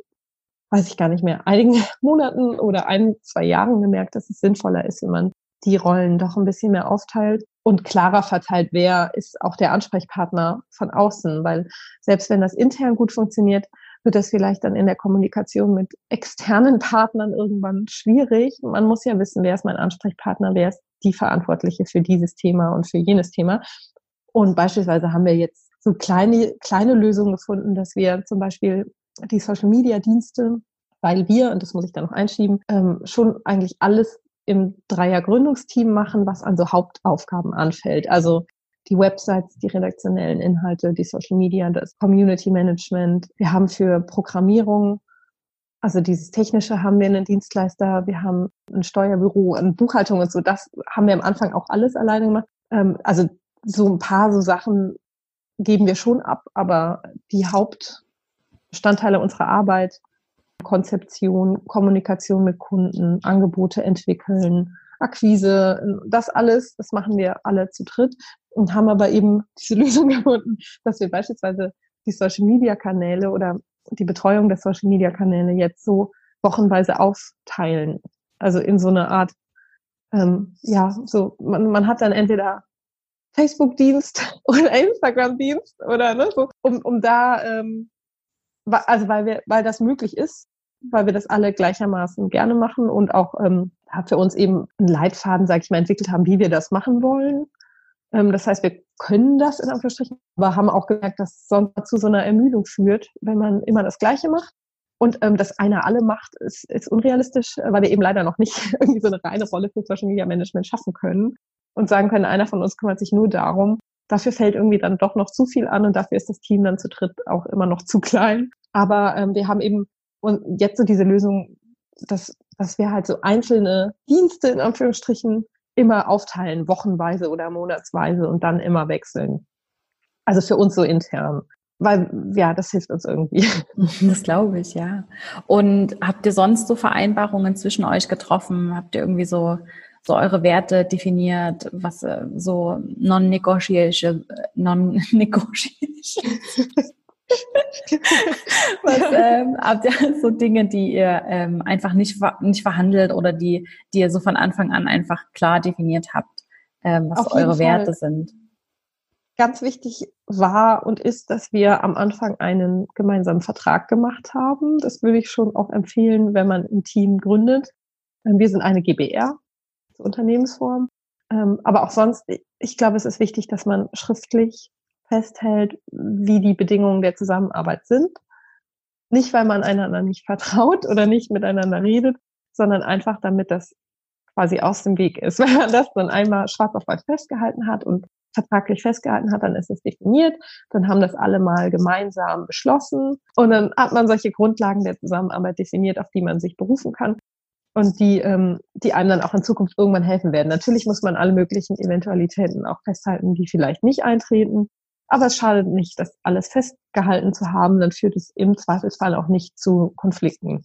[0.76, 4.86] weiß ich gar nicht mehr, einigen Monaten oder ein, zwei Jahren gemerkt, dass es sinnvoller
[4.86, 5.32] ist, wenn man
[5.64, 10.62] die Rollen doch ein bisschen mehr aufteilt und klarer verteilt, wer ist auch der Ansprechpartner
[10.70, 11.68] von außen, weil
[12.02, 13.66] selbst wenn das intern gut funktioniert,
[14.04, 18.60] wird das vielleicht dann in der Kommunikation mit externen Partnern irgendwann schwierig.
[18.62, 22.70] Man muss ja wissen, wer ist mein Ansprechpartner, wer ist die Verantwortliche für dieses Thema
[22.70, 23.64] und für jenes Thema.
[24.34, 28.92] Und beispielsweise haben wir jetzt so kleine, kleine Lösungen gefunden, dass wir zum Beispiel
[29.24, 30.62] die Social Media Dienste,
[31.02, 35.90] weil wir, und das muss ich da noch einschieben, ähm, schon eigentlich alles im Dreier-Gründungsteam
[35.90, 38.10] machen, was an so Hauptaufgaben anfällt.
[38.10, 38.46] Also
[38.90, 43.28] die Websites, die redaktionellen Inhalte, die Social Media, das Community Management.
[43.38, 45.02] Wir haben für Programmierung,
[45.82, 50.42] also dieses Technische haben wir einen Dienstleister, wir haben ein Steuerbüro, eine Buchhaltung und so.
[50.42, 52.46] Das haben wir am Anfang auch alles alleine gemacht.
[52.72, 53.28] Ähm, also
[53.64, 54.96] so ein paar so Sachen
[55.58, 57.02] geben wir schon ab, aber
[57.32, 57.46] die
[58.76, 60.02] Hauptbestandteile unserer Arbeit
[60.64, 68.16] Konzeption, Kommunikation mit Kunden, Angebote entwickeln, Akquise, das alles, das machen wir alle zu dritt
[68.50, 71.72] und haben aber eben diese Lösung gefunden, dass wir beispielsweise
[72.06, 73.60] die Social Media Kanäle oder
[73.92, 76.12] die Betreuung der Social Media Kanäle jetzt so
[76.42, 78.02] wochenweise aufteilen.
[78.40, 79.32] Also in so eine Art,
[80.12, 82.64] ähm, ja, so, man, man hat dann entweder
[83.36, 87.90] Facebook-Dienst oder Instagram-Dienst oder ne, so, um, um da ähm,
[88.66, 90.48] also weil wir, weil das möglich ist,
[90.92, 93.72] weil wir das alle gleichermaßen gerne machen und auch ähm,
[94.08, 97.46] für uns eben einen Leitfaden, sage ich mal, entwickelt haben, wie wir das machen wollen.
[98.12, 101.88] Ähm, das heißt, wir können das in Anführungsstrichen, aber haben auch gemerkt, dass es sonst
[101.88, 104.54] zu so einer Ermüdung führt, wenn man immer das Gleiche macht.
[104.98, 108.74] Und ähm, dass einer alle macht, ist, ist unrealistisch, weil wir eben leider noch nicht
[108.80, 111.36] irgendwie so eine reine Rolle für Social Media Management schaffen können
[111.74, 115.16] und sagen können, einer von uns kümmert sich nur darum, Dafür fällt irgendwie dann doch
[115.16, 117.82] noch zu viel an und dafür ist das Team dann zu dritt auch immer noch
[117.82, 118.52] zu klein.
[118.72, 119.88] Aber ähm, wir haben eben
[120.20, 121.58] und jetzt so diese Lösung,
[122.08, 128.44] dass, dass wir halt so einzelne Dienste in Anführungsstrichen immer aufteilen, wochenweise oder monatsweise und
[128.44, 129.46] dann immer wechseln.
[130.26, 131.44] Also für uns so intern.
[131.78, 133.46] Weil, ja, das hilft uns irgendwie.
[134.02, 135.04] Das glaube ich, ja.
[135.46, 138.76] Und habt ihr sonst so Vereinbarungen zwischen euch getroffen?
[138.76, 139.60] Habt ihr irgendwie so
[140.06, 145.90] so eure Werte definiert, was äh, so non-negotiable, non-negotiable.
[148.84, 153.68] was ähm, habt ihr so Dinge, die ihr ähm, einfach nicht, nicht verhandelt oder die,
[153.94, 156.44] die ihr so von Anfang an einfach klar definiert habt,
[156.84, 158.32] ähm, was eure Werte sind?
[159.38, 164.78] Ganz wichtig war und ist, dass wir am Anfang einen gemeinsamen Vertrag gemacht haben.
[164.78, 167.72] Das würde ich schon auch empfehlen, wenn man ein Team gründet.
[168.26, 169.38] Ähm, wir sind eine GBR,
[170.00, 170.90] Unternehmensform.
[171.32, 172.24] Ähm, aber auch sonst,
[172.60, 174.70] ich glaube, es ist wichtig, dass man schriftlich
[175.08, 178.10] festhält, wie die Bedingungen der Zusammenarbeit sind.
[179.10, 182.18] Nicht, weil man einander nicht vertraut oder nicht miteinander redet,
[182.54, 183.76] sondern einfach, damit das
[184.34, 185.40] quasi aus dem Weg ist.
[185.40, 189.56] Wenn man das dann einmal schwarz auf weiß festgehalten hat und vertraglich festgehalten hat, dann
[189.56, 190.36] ist es definiert.
[190.72, 195.58] Dann haben das alle mal gemeinsam beschlossen und dann hat man solche Grundlagen der Zusammenarbeit
[195.58, 197.18] definiert, auf die man sich berufen kann
[197.76, 200.48] und die, ähm, die einem dann auch in Zukunft irgendwann helfen werden.
[200.48, 204.70] Natürlich muss man alle möglichen Eventualitäten auch festhalten, die vielleicht nicht eintreten.
[205.08, 207.80] Aber es schadet nicht, das alles festgehalten zu haben.
[207.80, 210.64] Dann führt es im Zweifelsfall auch nicht zu Konflikten.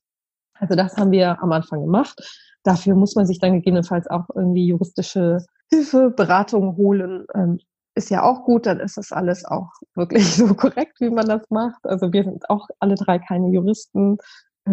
[0.54, 2.16] Also das haben wir am Anfang gemacht.
[2.62, 7.26] Dafür muss man sich dann gegebenenfalls auch irgendwie juristische Hilfe, Beratung holen.
[7.34, 7.58] Ähm,
[7.96, 11.42] ist ja auch gut, dann ist das alles auch wirklich so korrekt, wie man das
[11.50, 11.84] macht.
[11.84, 14.18] Also wir sind auch alle drei keine Juristen,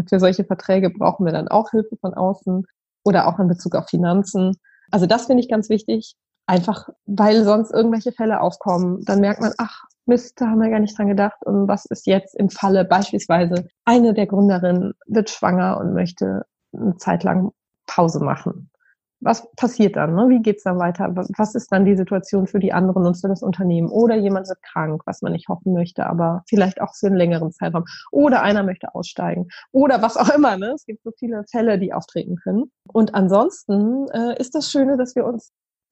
[0.08, 2.65] für solche Verträge brauchen wir dann auch Hilfe von außen
[3.04, 4.56] oder auch in Bezug auf Finanzen.
[4.91, 9.04] Also das finde ich ganz wichtig, einfach weil sonst irgendwelche Fälle aufkommen.
[9.06, 11.38] Dann merkt man, ach Mist, da haben wir gar nicht dran gedacht.
[11.45, 16.95] Und was ist jetzt im Falle beispielsweise eine der Gründerinnen wird schwanger und möchte eine
[16.97, 17.52] Zeit lang
[17.86, 18.69] Pause machen.
[19.19, 20.15] Was passiert dann?
[20.15, 20.30] Ne?
[20.30, 21.10] Wie geht's dann weiter?
[21.15, 23.89] Was ist dann die Situation für die anderen und für das Unternehmen?
[23.89, 27.51] Oder jemand wird krank, was man nicht hoffen möchte, aber vielleicht auch für einen längeren
[27.51, 27.86] Zeitraum.
[28.12, 29.47] Oder einer möchte aussteigen.
[29.71, 30.58] Oder was auch immer.
[30.58, 30.73] Ne?
[30.75, 32.71] Es gibt so viele Fälle, die auftreten können.
[32.91, 35.51] Und ansonsten äh, ist das Schöne, dass wir uns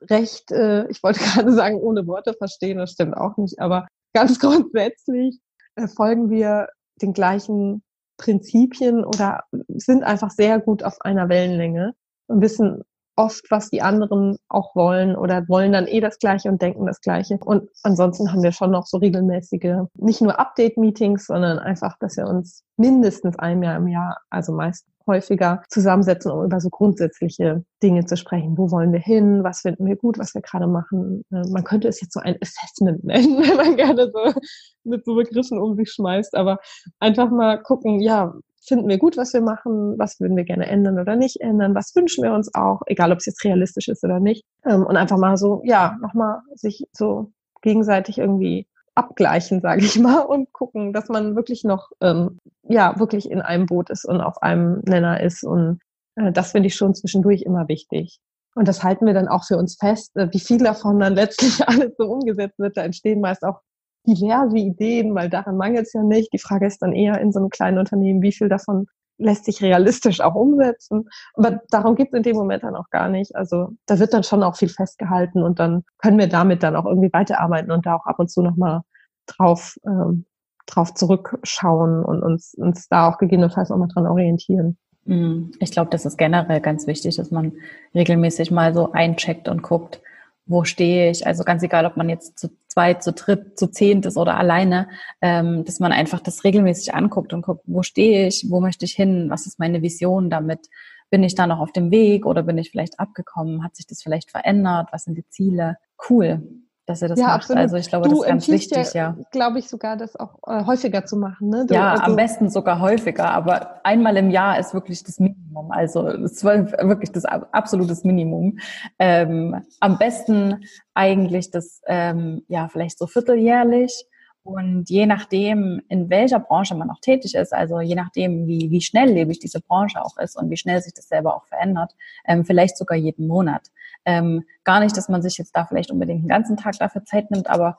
[0.09, 4.39] recht, äh, ich wollte gerade sagen, ohne Worte verstehen, das stimmt auch nicht, aber ganz
[4.39, 5.39] grundsätzlich
[5.75, 6.67] äh, folgen wir
[7.01, 7.83] den gleichen
[8.17, 11.93] Prinzipien oder sind einfach sehr gut auf einer Wellenlänge
[12.27, 12.83] und wissen
[13.15, 17.01] oft, was die anderen auch wollen oder wollen dann eh das Gleiche und denken das
[17.01, 17.37] Gleiche.
[17.43, 22.27] Und ansonsten haben wir schon noch so regelmäßige, nicht nur Update-Meetings, sondern einfach, dass wir
[22.27, 28.17] uns mindestens einmal im Jahr, also meist häufiger zusammensetzen, um über so grundsätzliche Dinge zu
[28.17, 28.57] sprechen.
[28.57, 29.43] Wo wollen wir hin?
[29.43, 31.23] Was finden wir gut, was wir gerade machen?
[31.31, 34.39] Äh, man könnte es jetzt so ein Assessment nennen, wenn man gerne so
[34.83, 36.57] mit so Begriffen um sich schmeißt, aber
[36.99, 38.33] einfach mal gucken, ja,
[38.67, 41.95] finden wir gut, was wir machen, was würden wir gerne ändern oder nicht ändern, was
[41.95, 44.45] wünschen wir uns auch, egal ob es jetzt realistisch ist oder nicht.
[44.65, 50.19] Ähm, und einfach mal so, ja, nochmal sich so gegenseitig irgendwie abgleichen, sage ich mal,
[50.25, 54.41] und gucken, dass man wirklich noch, ähm, ja, wirklich in einem Boot ist und auf
[54.41, 55.43] einem Nenner ist.
[55.43, 55.79] Und
[56.15, 58.19] äh, das finde ich schon zwischendurch immer wichtig.
[58.55, 60.15] Und das halten wir dann auch für uns fest.
[60.15, 63.59] Äh, wie viel davon dann letztlich alles so umgesetzt wird, da entstehen meist auch
[64.07, 66.31] diverse Ideen, weil daran mangelt es ja nicht.
[66.33, 68.87] Die Frage ist dann eher in so einem kleinen Unternehmen, wie viel davon
[69.17, 71.09] lässt sich realistisch auch umsetzen.
[71.35, 73.35] Aber darum geht es in dem Moment dann auch gar nicht.
[73.35, 76.85] Also da wird dann schon auch viel festgehalten und dann können wir damit dann auch
[76.85, 78.81] irgendwie weiterarbeiten und da auch ab und zu nochmal
[79.25, 80.25] drauf, ähm,
[80.65, 84.77] drauf zurückschauen und uns, uns da auch gegebenenfalls nochmal dran orientieren.
[85.05, 85.51] Mhm.
[85.59, 87.53] Ich glaube, das ist generell ganz wichtig, dass man
[87.93, 90.01] regelmäßig mal so eincheckt und guckt,
[90.45, 91.25] wo stehe ich.
[91.25, 94.89] Also ganz egal, ob man jetzt zu zweit, zu dritt, zu zehnt ist oder alleine,
[95.21, 98.93] ähm, dass man einfach das regelmäßig anguckt und guckt, wo stehe ich, wo möchte ich
[98.93, 100.67] hin, was ist meine Vision damit.
[101.09, 103.63] Bin ich da noch auf dem Weg oder bin ich vielleicht abgekommen?
[103.63, 104.89] Hat sich das vielleicht verändert?
[104.91, 105.77] Was sind die Ziele?
[106.09, 106.41] Cool
[106.85, 107.35] dass er das ja, macht.
[107.37, 107.61] Absolut.
[107.61, 109.17] Also ich glaube, du das ist ganz wichtig, ja.
[109.31, 111.49] Glaube ich sogar, das auch äh, häufiger zu machen.
[111.49, 111.65] Ne?
[111.65, 115.71] Du, ja, also am besten sogar häufiger, aber einmal im Jahr ist wirklich das Minimum.
[115.71, 118.59] Also war wirklich das absolutes Minimum.
[118.99, 124.05] Ähm, am besten eigentlich das, ähm, ja, vielleicht so vierteljährlich.
[124.43, 128.79] Und je nachdem, in welcher Branche man auch tätig ist, also je nachdem, wie, wie
[128.79, 131.95] schnelllebig diese Branche auch ist und wie schnell sich das selber auch verändert,
[132.27, 133.71] ähm, vielleicht sogar jeden Monat.
[134.05, 137.31] Ähm, gar nicht, dass man sich jetzt da vielleicht unbedingt einen ganzen Tag dafür Zeit
[137.31, 137.77] nimmt, aber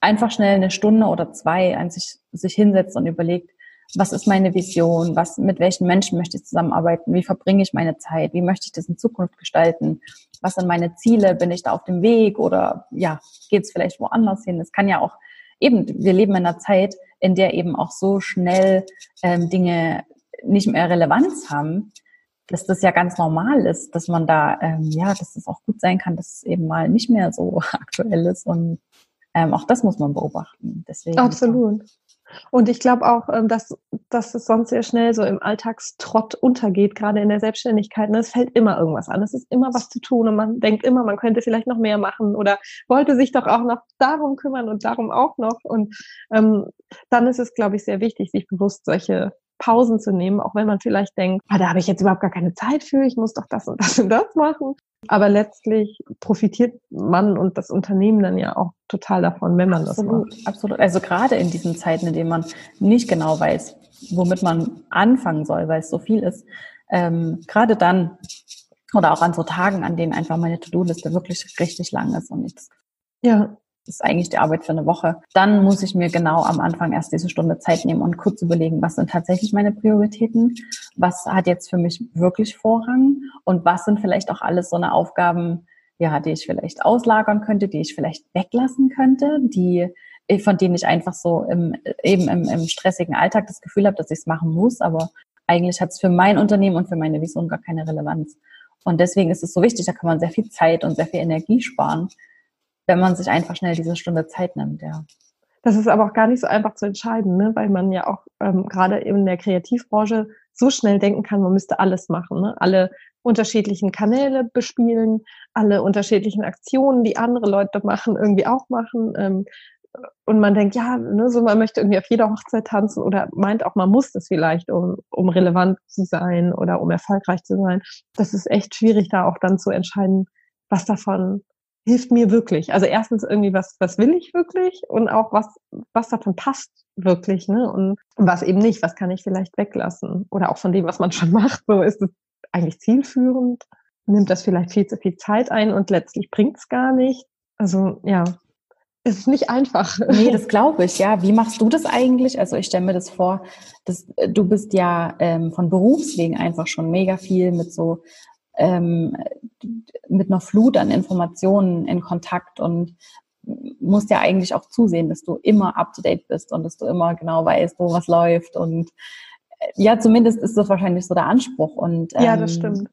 [0.00, 3.50] einfach schnell eine Stunde oder zwei an sich, sich hinsetzt und überlegt,
[3.96, 7.98] was ist meine Vision, was, mit welchen Menschen möchte ich zusammenarbeiten, wie verbringe ich meine
[7.98, 10.00] Zeit, wie möchte ich das in Zukunft gestalten,
[10.40, 14.00] was sind meine Ziele, bin ich da auf dem Weg oder ja, geht es vielleicht
[14.00, 14.60] woanders hin.
[14.60, 15.18] Es kann ja auch
[15.58, 18.86] eben, wir leben in einer Zeit, in der eben auch so schnell
[19.22, 20.04] ähm, Dinge
[20.42, 21.92] nicht mehr Relevanz haben,
[22.50, 25.80] dass das ja ganz normal ist, dass man da, ähm, ja, dass es auch gut
[25.80, 28.80] sein kann, dass es eben mal nicht mehr so aktuell ist und
[29.34, 30.84] ähm, auch das muss man beobachten.
[30.88, 31.84] Deswegen, Absolut.
[32.50, 33.76] Und ich glaube auch, ähm, dass,
[34.08, 38.10] dass es sonst sehr schnell so im Alltagstrott untergeht, gerade in der Selbstständigkeit.
[38.10, 38.18] Ne?
[38.18, 39.22] Es fällt immer irgendwas an.
[39.22, 41.98] Es ist immer was zu tun und man denkt immer, man könnte vielleicht noch mehr
[41.98, 42.58] machen oder
[42.88, 45.58] wollte sich doch auch noch darum kümmern und darum auch noch.
[45.64, 45.96] Und
[46.32, 46.66] ähm,
[47.08, 50.66] dann ist es, glaube ich, sehr wichtig, sich bewusst solche Pausen zu nehmen, auch wenn
[50.66, 53.34] man vielleicht denkt, ah, da habe ich jetzt überhaupt gar keine Zeit für, ich muss
[53.34, 54.74] doch das und das und das machen.
[55.06, 60.32] Aber letztlich profitiert man und das Unternehmen dann ja auch total davon, wenn man absolut,
[60.32, 60.48] das macht.
[60.48, 60.80] Absolut.
[60.80, 62.44] Also gerade in diesen Zeiten, in denen man
[62.80, 63.76] nicht genau weiß,
[64.10, 66.44] womit man anfangen soll, weil es so viel ist,
[66.90, 68.18] ähm, gerade dann
[68.94, 72.44] oder auch an so Tagen, an denen einfach meine To-Do-Liste wirklich richtig lang ist und
[72.44, 72.54] ich
[73.90, 75.16] das ist eigentlich die Arbeit für eine Woche.
[75.34, 78.80] Dann muss ich mir genau am Anfang erst diese Stunde Zeit nehmen und kurz überlegen,
[78.80, 80.54] was sind tatsächlich meine Prioritäten,
[80.94, 84.92] was hat jetzt für mich wirklich Vorrang und was sind vielleicht auch alles so eine
[84.92, 85.66] Aufgaben,
[85.98, 89.88] ja, die ich vielleicht auslagern könnte, die ich vielleicht weglassen könnte, die
[90.44, 91.74] von denen ich einfach so im,
[92.04, 95.10] eben im, im stressigen Alltag das Gefühl habe, dass ich es machen muss, aber
[95.48, 98.36] eigentlich hat es für mein Unternehmen und für meine Vision gar keine Relevanz.
[98.84, 101.18] Und deswegen ist es so wichtig, da kann man sehr viel Zeit und sehr viel
[101.18, 102.08] Energie sparen,
[102.90, 105.04] wenn man sich einfach schnell diese Stunde Zeit nimmt, ja.
[105.62, 107.52] Das ist aber auch gar nicht so einfach zu entscheiden, ne?
[107.54, 111.78] weil man ja auch ähm, gerade in der Kreativbranche so schnell denken kann, man müsste
[111.78, 112.40] alles machen.
[112.40, 112.54] Ne?
[112.58, 112.90] Alle
[113.22, 115.20] unterschiedlichen Kanäle bespielen,
[115.52, 119.12] alle unterschiedlichen Aktionen, die andere Leute machen, irgendwie auch machen.
[119.16, 119.44] Ähm,
[120.24, 123.64] und man denkt, ja, ne, so man möchte irgendwie auf jeder Hochzeit tanzen oder meint
[123.66, 127.82] auch, man muss das vielleicht, um, um relevant zu sein oder um erfolgreich zu sein.
[128.16, 130.26] Das ist echt schwierig, da auch dann zu entscheiden,
[130.70, 131.42] was davon
[131.86, 132.72] hilft mir wirklich.
[132.72, 135.46] Also erstens irgendwie, was, was will ich wirklich und auch was,
[135.92, 137.70] was davon passt wirklich, ne?
[137.72, 140.26] Und was eben nicht, was kann ich vielleicht weglassen?
[140.30, 142.10] Oder auch von dem, was man schon macht, so ist es
[142.52, 143.64] eigentlich zielführend.
[144.06, 147.26] nimmt das vielleicht viel zu viel Zeit ein und letztlich bringt es gar nicht.
[147.56, 148.24] Also ja,
[149.02, 149.98] es ist nicht einfach.
[150.10, 151.22] Nee, das glaube ich, ja.
[151.22, 152.38] Wie machst du das eigentlich?
[152.38, 153.42] Also ich stelle mir das vor,
[153.84, 158.02] dass äh, du bist ja ähm, von Berufswegen einfach schon mega viel mit so
[158.60, 159.16] ähm,
[160.08, 162.94] mit einer Flut an Informationen in Kontakt und
[163.80, 166.86] musst ja eigentlich auch zusehen, dass du immer up to date bist und dass du
[166.86, 168.90] immer genau weißt, wo was läuft und
[169.58, 172.90] äh, ja, zumindest ist das wahrscheinlich so der Anspruch und ähm, ja, das ähm, stimmt.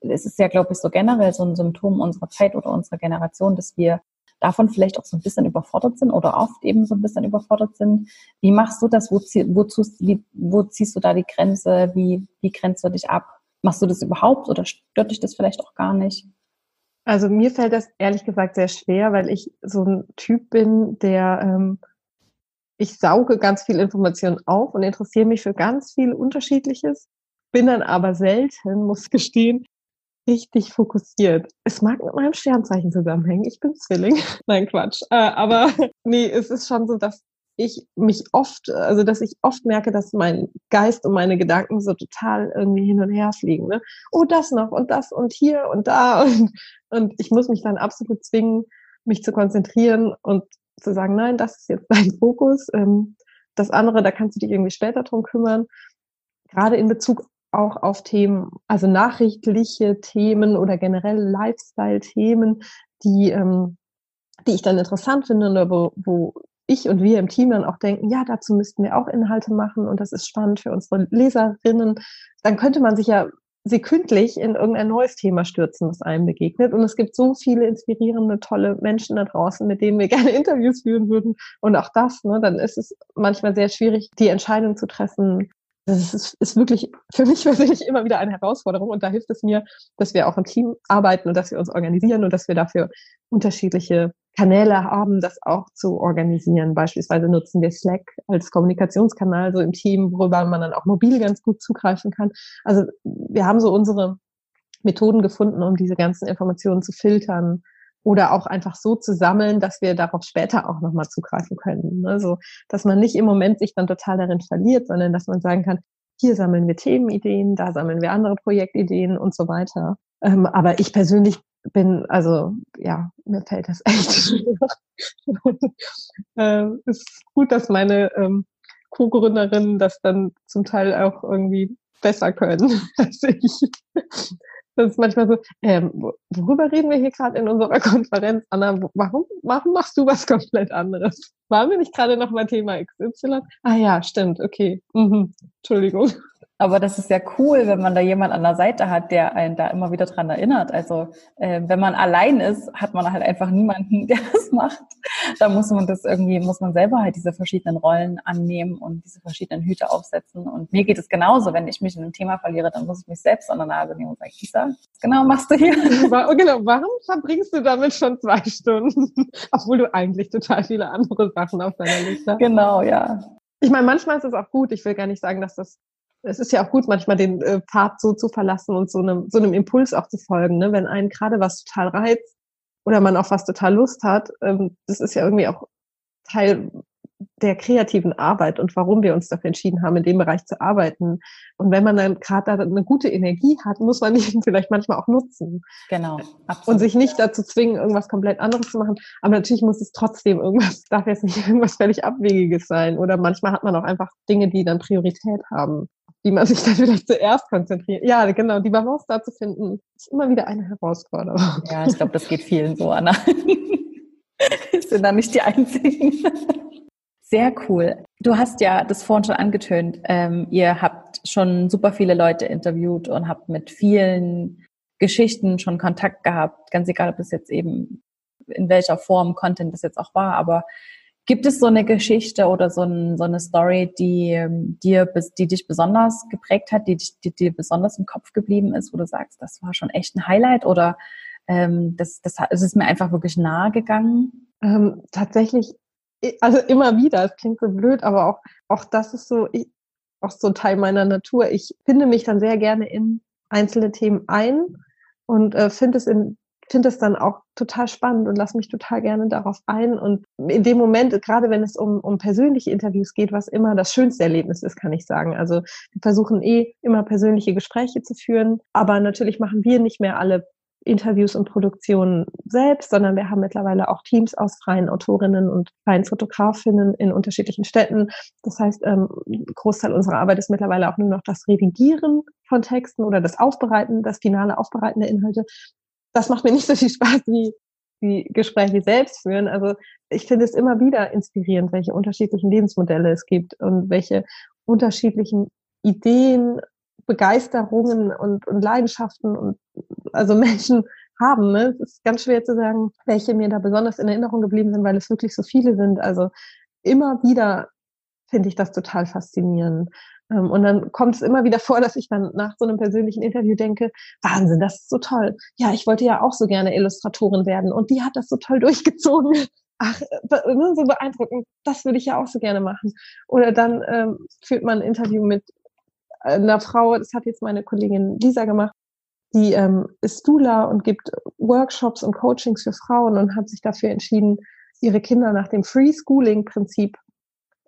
[0.00, 3.56] Es ist ja, glaube ich, so generell so ein Symptom unserer Zeit oder unserer Generation,
[3.56, 4.02] dass wir
[4.38, 7.76] davon vielleicht auch so ein bisschen überfordert sind oder oft eben so ein bisschen überfordert
[7.76, 8.10] sind.
[8.42, 9.10] Wie machst du das?
[9.10, 11.90] Wo, wozu, wie, wo ziehst du da die Grenze?
[11.94, 13.35] Wie, wie grenzt du dich ab?
[13.66, 16.24] Machst du das überhaupt oder stört dich das vielleicht auch gar nicht?
[17.04, 21.40] Also mir fällt das ehrlich gesagt sehr schwer, weil ich so ein Typ bin, der
[21.42, 21.80] ähm,
[22.78, 27.08] ich sauge ganz viel Informationen auf und interessiere mich für ganz viel Unterschiedliches,
[27.50, 29.66] bin dann aber selten, muss gestehen,
[30.28, 31.50] richtig fokussiert.
[31.64, 33.46] Es mag mit meinem Sternzeichen zusammenhängen.
[33.46, 34.16] Ich bin Zwilling.
[34.46, 35.02] Nein, Quatsch.
[35.10, 35.72] Äh, aber
[36.04, 37.24] nee, es ist schon so, dass
[37.56, 41.94] ich mich oft, also dass ich oft merke, dass mein Geist und meine Gedanken so
[41.94, 43.66] total irgendwie hin und her fliegen.
[43.66, 43.80] Ne?
[44.12, 46.24] Oh, das noch und das und hier und da.
[46.26, 46.52] Und,
[46.90, 48.64] und ich muss mich dann absolut zwingen,
[49.04, 50.44] mich zu konzentrieren und
[50.80, 52.68] zu sagen, nein, das ist jetzt dein Fokus.
[52.74, 53.16] Ähm,
[53.54, 55.66] das andere, da kannst du dich irgendwie später drum kümmern.
[56.50, 62.62] Gerade in Bezug auch auf Themen, also nachrichtliche Themen oder generell Lifestyle-Themen,
[63.02, 63.78] die, ähm,
[64.46, 66.34] die ich dann interessant finde oder wo, wo
[66.66, 69.86] ich und wir im Team dann auch denken, ja, dazu müssten wir auch Inhalte machen
[69.86, 72.00] und das ist spannend für unsere Leserinnen,
[72.42, 73.28] dann könnte man sich ja
[73.66, 76.72] sekündlich in irgendein neues Thema stürzen, was einem begegnet.
[76.72, 80.82] Und es gibt so viele inspirierende, tolle Menschen da draußen, mit denen wir gerne Interviews
[80.82, 81.34] führen würden.
[81.60, 85.50] Und auch das, ne, dann ist es manchmal sehr schwierig, die Entscheidung zu treffen,
[85.86, 89.42] das ist, ist wirklich für mich persönlich immer wieder eine Herausforderung und da hilft es
[89.42, 89.64] mir,
[89.96, 92.90] dass wir auch im Team arbeiten und dass wir uns organisieren und dass wir dafür
[93.28, 96.74] unterschiedliche Kanäle haben, das auch zu organisieren.
[96.74, 101.40] Beispielsweise nutzen wir Slack als Kommunikationskanal so im Team, worüber man dann auch mobil ganz
[101.40, 102.30] gut zugreifen kann.
[102.64, 104.18] Also wir haben so unsere
[104.82, 107.62] Methoden gefunden, um diese ganzen Informationen zu filtern,
[108.06, 112.06] oder auch einfach so zu sammeln, dass wir darauf später auch nochmal zugreifen können.
[112.06, 112.38] Also,
[112.68, 115.80] dass man nicht im Moment sich dann total darin verliert, sondern dass man sagen kann,
[116.20, 119.96] hier sammeln wir Themenideen, da sammeln wir andere Projektideen und so weiter.
[120.22, 121.40] Ähm, aber ich persönlich
[121.72, 124.68] bin, also ja, mir fällt das echt schwer.
[126.36, 128.46] ähm, ist gut, dass meine ähm,
[128.90, 133.68] Co-Gründerinnen das dann zum Teil auch irgendwie besser können als ich.
[134.76, 135.90] Das ist manchmal so, ähm,
[136.30, 138.78] worüber reden wir hier gerade in unserer Konferenz, Anna?
[138.94, 141.32] Warum, warum machst du was komplett anderes?
[141.48, 143.40] Waren wir nicht gerade noch mal Thema XY?
[143.62, 144.82] Ah ja, stimmt, okay.
[144.92, 145.32] Mhm.
[145.62, 146.12] Entschuldigung.
[146.58, 149.56] Aber das ist ja cool, wenn man da jemand an der Seite hat, der einen
[149.56, 150.72] da immer wieder dran erinnert.
[150.72, 154.82] Also äh, wenn man allein ist, hat man halt einfach niemanden, der das macht.
[155.38, 159.20] Da muss man das irgendwie, muss man selber halt diese verschiedenen Rollen annehmen und diese
[159.20, 160.48] verschiedenen Hüte aufsetzen.
[160.48, 163.06] Und mir geht es genauso, wenn ich mich in einem Thema verliere, dann muss ich
[163.06, 165.72] mich selbst an der Nase nehmen und sagen, Isa, was genau machst du hier?
[166.36, 169.12] genau, warum verbringst du damit schon zwei Stunden?
[169.52, 172.38] Obwohl du eigentlich total viele andere Sachen auf deiner Liste hast.
[172.38, 173.20] Genau, ja.
[173.60, 174.72] Ich meine, manchmal ist es auch gut.
[174.72, 175.78] Ich will gar nicht sagen, dass das
[176.26, 179.30] es ist ja auch gut, manchmal den äh, Pfad so zu verlassen und so einem,
[179.30, 180.58] so einem Impuls auch zu folgen.
[180.58, 180.72] Ne?
[180.72, 182.36] Wenn einen gerade was total reizt
[182.84, 185.64] oder man auf was total Lust hat, ähm, das ist ja irgendwie auch
[186.24, 186.70] Teil
[187.40, 191.20] der kreativen Arbeit und warum wir uns dafür entschieden haben, in dem Bereich zu arbeiten.
[191.56, 194.98] Und wenn man dann gerade da eine gute Energie hat, muss man die vielleicht manchmal
[194.98, 195.62] auch nutzen.
[195.88, 196.18] Genau.
[196.46, 196.68] Absolut.
[196.68, 198.96] Und sich nicht dazu zwingen, irgendwas komplett anderes zu machen.
[199.22, 202.98] Aber natürlich muss es trotzdem irgendwas, darf jetzt nicht irgendwas völlig Abwegiges sein.
[202.98, 205.88] Oder manchmal hat man auch einfach Dinge, die dann Priorität haben
[206.26, 208.02] die man sich dann vielleicht zuerst konzentriert.
[208.04, 211.40] Ja, genau, die Balance da zu finden, ist immer wieder eine Herausforderung.
[211.70, 213.12] Ja, ich glaube, das geht vielen so, Anna.
[214.88, 216.12] sind da nicht die Einzigen.
[217.22, 218.02] Sehr cool.
[218.18, 220.00] Du hast ja das vorhin schon angetönt.
[220.04, 224.64] Ähm, ihr habt schon super viele Leute interviewt und habt mit vielen
[224.98, 226.72] Geschichten schon Kontakt gehabt.
[226.72, 228.02] Ganz egal, ob es jetzt eben
[228.48, 230.64] in welcher Form Content das jetzt auch war, aber
[231.26, 235.48] Gibt es so eine Geschichte oder so, ein, so eine Story, die ähm, dir, die
[235.48, 239.42] dich besonders geprägt hat, die, die dir besonders im Kopf geblieben ist, wo du sagst,
[239.42, 240.96] das war schon echt ein Highlight oder
[241.48, 244.48] ähm, das, das, das ist mir einfach wirklich nahe gegangen?
[244.62, 245.74] Ähm, tatsächlich,
[246.40, 249.68] also immer wieder, es klingt so blöd, aber auch, auch das ist so, ich,
[250.20, 251.50] auch so Teil meiner Natur.
[251.50, 254.64] Ich finde mich dann sehr gerne in einzelne Themen ein
[255.26, 256.38] und äh, finde es in
[256.70, 259.98] finde es dann auch total spannend und lasse mich total gerne darauf ein.
[259.98, 263.92] Und in dem Moment, gerade wenn es um, um persönliche Interviews geht, was immer das
[263.92, 265.36] schönste Erlebnis ist, kann ich sagen.
[265.36, 265.62] Also
[265.92, 270.46] wir versuchen eh immer persönliche Gespräche zu führen, aber natürlich machen wir nicht mehr alle
[270.86, 276.04] Interviews und Produktionen selbst, sondern wir haben mittlerweile auch Teams aus freien Autorinnen und freien
[276.04, 278.08] Fotografinnen in unterschiedlichen Städten.
[278.42, 279.08] Das heißt, ähm,
[279.54, 284.02] Großteil unserer Arbeit ist mittlerweile auch nur noch das Redigieren von Texten oder das Aufbereiten,
[284.02, 285.44] das finale Aufbereiten der Inhalte.
[286.16, 287.52] Das macht mir nicht so viel Spaß wie
[288.00, 289.48] die Gespräche selbst führen.
[289.48, 289.74] Also
[290.08, 294.24] ich finde es immer wieder inspirierend, welche unterschiedlichen Lebensmodelle es gibt und welche
[294.64, 295.50] unterschiedlichen
[295.82, 296.58] Ideen,
[297.06, 299.58] Begeisterungen und, und Leidenschaften und
[300.14, 300.84] also Menschen
[301.20, 301.52] haben.
[301.52, 301.76] Ne?
[301.82, 304.96] Es ist ganz schwer zu sagen, welche mir da besonders in Erinnerung geblieben sind, weil
[304.96, 306.00] es wirklich so viele sind.
[306.00, 306.30] Also
[306.82, 307.68] immer wieder
[308.30, 309.90] finde ich das total faszinierend.
[310.30, 313.22] Ähm, und dann kommt es immer wieder vor, dass ich dann nach so einem persönlichen
[313.22, 313.90] Interview denke,
[314.22, 315.36] Wahnsinn, das ist so toll.
[315.56, 318.60] Ja, ich wollte ja auch so gerne Illustratorin werden und die hat das so toll
[318.60, 319.46] durchgezogen
[319.78, 322.94] ach, ne, so beeindruckend, das würde ich ja auch so gerne machen.
[323.28, 325.44] Oder dann ähm, führt man ein Interview mit
[326.20, 328.74] einer Frau, das hat jetzt meine Kollegin Lisa gemacht,
[329.34, 333.90] die ähm, ist Dula und gibt Workshops und Coachings für Frauen und hat sich dafür
[333.90, 334.38] entschieden,
[334.80, 336.96] ihre Kinder nach dem Free Schooling Prinzip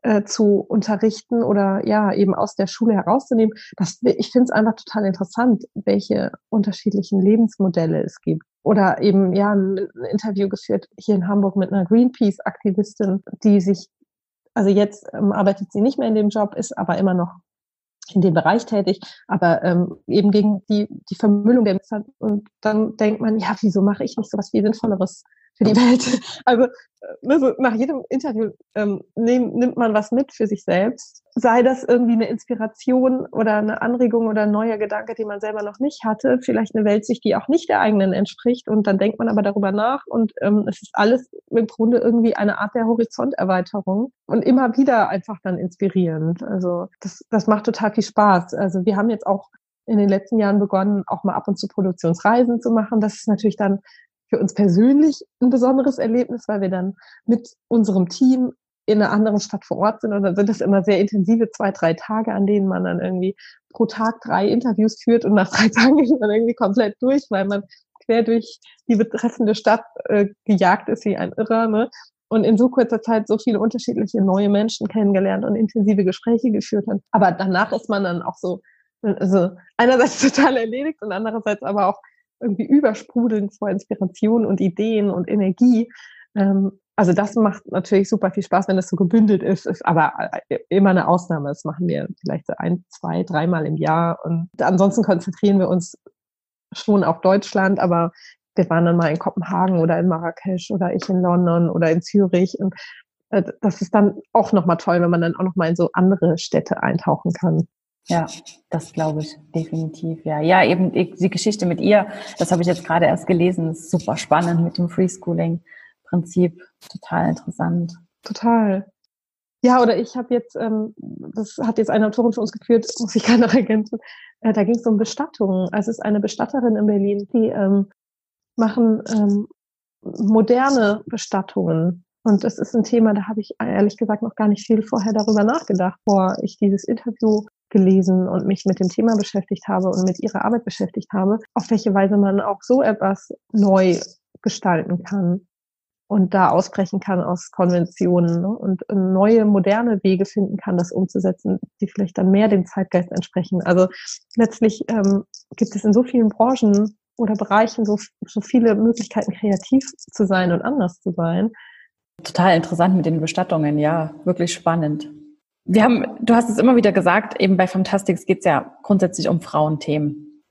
[0.03, 3.55] äh, zu unterrichten oder ja eben aus der Schule herauszunehmen.
[3.77, 8.43] Das, ich finde es einfach total interessant, welche unterschiedlichen Lebensmodelle es gibt.
[8.63, 13.89] Oder eben ja ein, Interview geführt hier in Hamburg mit einer Greenpeace-Aktivistin, die sich
[14.59, 17.37] also jetzt ähm, arbeitet sie nicht mehr in dem Job, ist aber immer noch
[18.13, 22.05] in dem Bereich tätig, aber ähm, eben gegen die, die Vermüllung der Messer.
[22.19, 25.23] Und dann denkt man, ja, wieso mache ich nicht so was viel Sinnvolleres
[25.59, 26.21] für die Welt?
[26.45, 26.69] Also
[27.23, 31.23] ne, so nach jedem Interview ähm, nehm, nimmt man was mit für sich selbst.
[31.35, 35.63] Sei das irgendwie eine Inspiration oder eine Anregung oder ein neuer Gedanke, den man selber
[35.63, 36.39] noch nicht hatte.
[36.41, 38.69] Vielleicht eine Weltsicht, die auch nicht der eigenen entspricht.
[38.69, 42.35] Und dann denkt man aber darüber nach und ähm, es ist alles im Grunde irgendwie
[42.35, 46.43] eine Art der Horizonterweiterung und immer wieder einfach dann inspirierend.
[46.43, 48.55] Also das, das macht total viel Spaß.
[48.55, 49.49] Also wir haben jetzt auch
[49.87, 53.01] in den letzten Jahren begonnen, auch mal ab und zu Produktionsreisen zu machen.
[53.01, 53.81] Das ist natürlich dann
[54.29, 56.95] für uns persönlich ein besonderes Erlebnis, weil wir dann
[57.27, 58.53] mit unserem Team
[58.89, 61.73] in einer anderen Stadt vor Ort sind und dann sind das immer sehr intensive zwei,
[61.73, 63.37] drei Tage, an denen man dann irgendwie
[63.71, 67.45] pro Tag drei Interviews führt und nach drei Tagen ist man irgendwie komplett durch, weil
[67.45, 67.65] man
[68.07, 71.91] quer durch die betreffende Stadt äh, gejagt ist wie ein Irrer, ne?
[72.31, 76.87] Und in so kurzer Zeit so viele unterschiedliche neue Menschen kennengelernt und intensive Gespräche geführt
[76.87, 77.01] hat.
[77.11, 78.61] Aber danach ist man dann auch so,
[79.03, 81.99] also einerseits total erledigt und andererseits aber auch
[82.41, 85.91] irgendwie übersprudeln vor Inspiration und Ideen und Energie.
[86.35, 90.15] Ähm, also das macht natürlich super viel Spaß, wenn das so gebündelt ist, ist aber
[90.49, 91.49] äh, immer eine Ausnahme.
[91.49, 94.19] Das machen wir vielleicht ein, zwei, dreimal im Jahr.
[94.25, 95.97] Und ansonsten konzentrieren wir uns
[96.73, 98.11] schon auf Deutschland, aber
[98.57, 102.03] wir waren dann mal in Kopenhagen oder in Marrakesch oder ich in London oder in
[102.03, 102.57] Zürich.
[102.59, 102.75] Und
[103.31, 106.37] äh, das ist dann auch nochmal toll, wenn man dann auch nochmal in so andere
[106.37, 107.69] Städte eintauchen kann.
[108.09, 108.27] Ja,
[108.71, 110.25] das glaube ich definitiv.
[110.25, 113.91] Ja, ja, eben die Geschichte mit ihr, das habe ich jetzt gerade erst gelesen, ist
[113.91, 117.93] super spannend mit dem Freeschooling-Prinzip, total interessant.
[118.23, 118.91] Total.
[119.63, 123.15] Ja, oder ich habe jetzt, ähm, das hat jetzt eine Autorin für uns geführt, muss
[123.15, 123.99] ich gerade noch ergänzen.
[124.41, 125.69] Äh, da ging es um Bestattungen.
[125.73, 127.89] Also es ist eine Bestatterin in Berlin, die ähm,
[128.57, 129.49] machen ähm,
[130.03, 132.05] moderne Bestattungen.
[132.23, 135.13] Und das ist ein Thema, da habe ich ehrlich gesagt noch gar nicht viel vorher
[135.13, 140.05] darüber nachgedacht, bevor ich dieses Interview gelesen und mich mit dem Thema beschäftigt habe und
[140.05, 143.99] mit ihrer Arbeit beschäftigt habe, auf welche Weise man auch so etwas neu
[144.43, 145.47] gestalten kann
[146.09, 148.49] und da ausbrechen kann aus Konventionen ne?
[148.49, 153.61] und neue, moderne Wege finden kann, das umzusetzen, die vielleicht dann mehr dem Zeitgeist entsprechen.
[153.63, 153.89] Also
[154.37, 155.25] letztlich ähm,
[155.57, 160.53] gibt es in so vielen Branchen oder Bereichen so, so viele Möglichkeiten, kreativ zu sein
[160.53, 161.51] und anders zu sein.
[162.25, 165.11] Total interessant mit den Bestattungen, ja, wirklich spannend.
[165.69, 169.29] Wir haben, du hast es immer wieder gesagt, eben bei Fantastics geht es ja grundsätzlich
[169.29, 170.43] um Frauenthemen.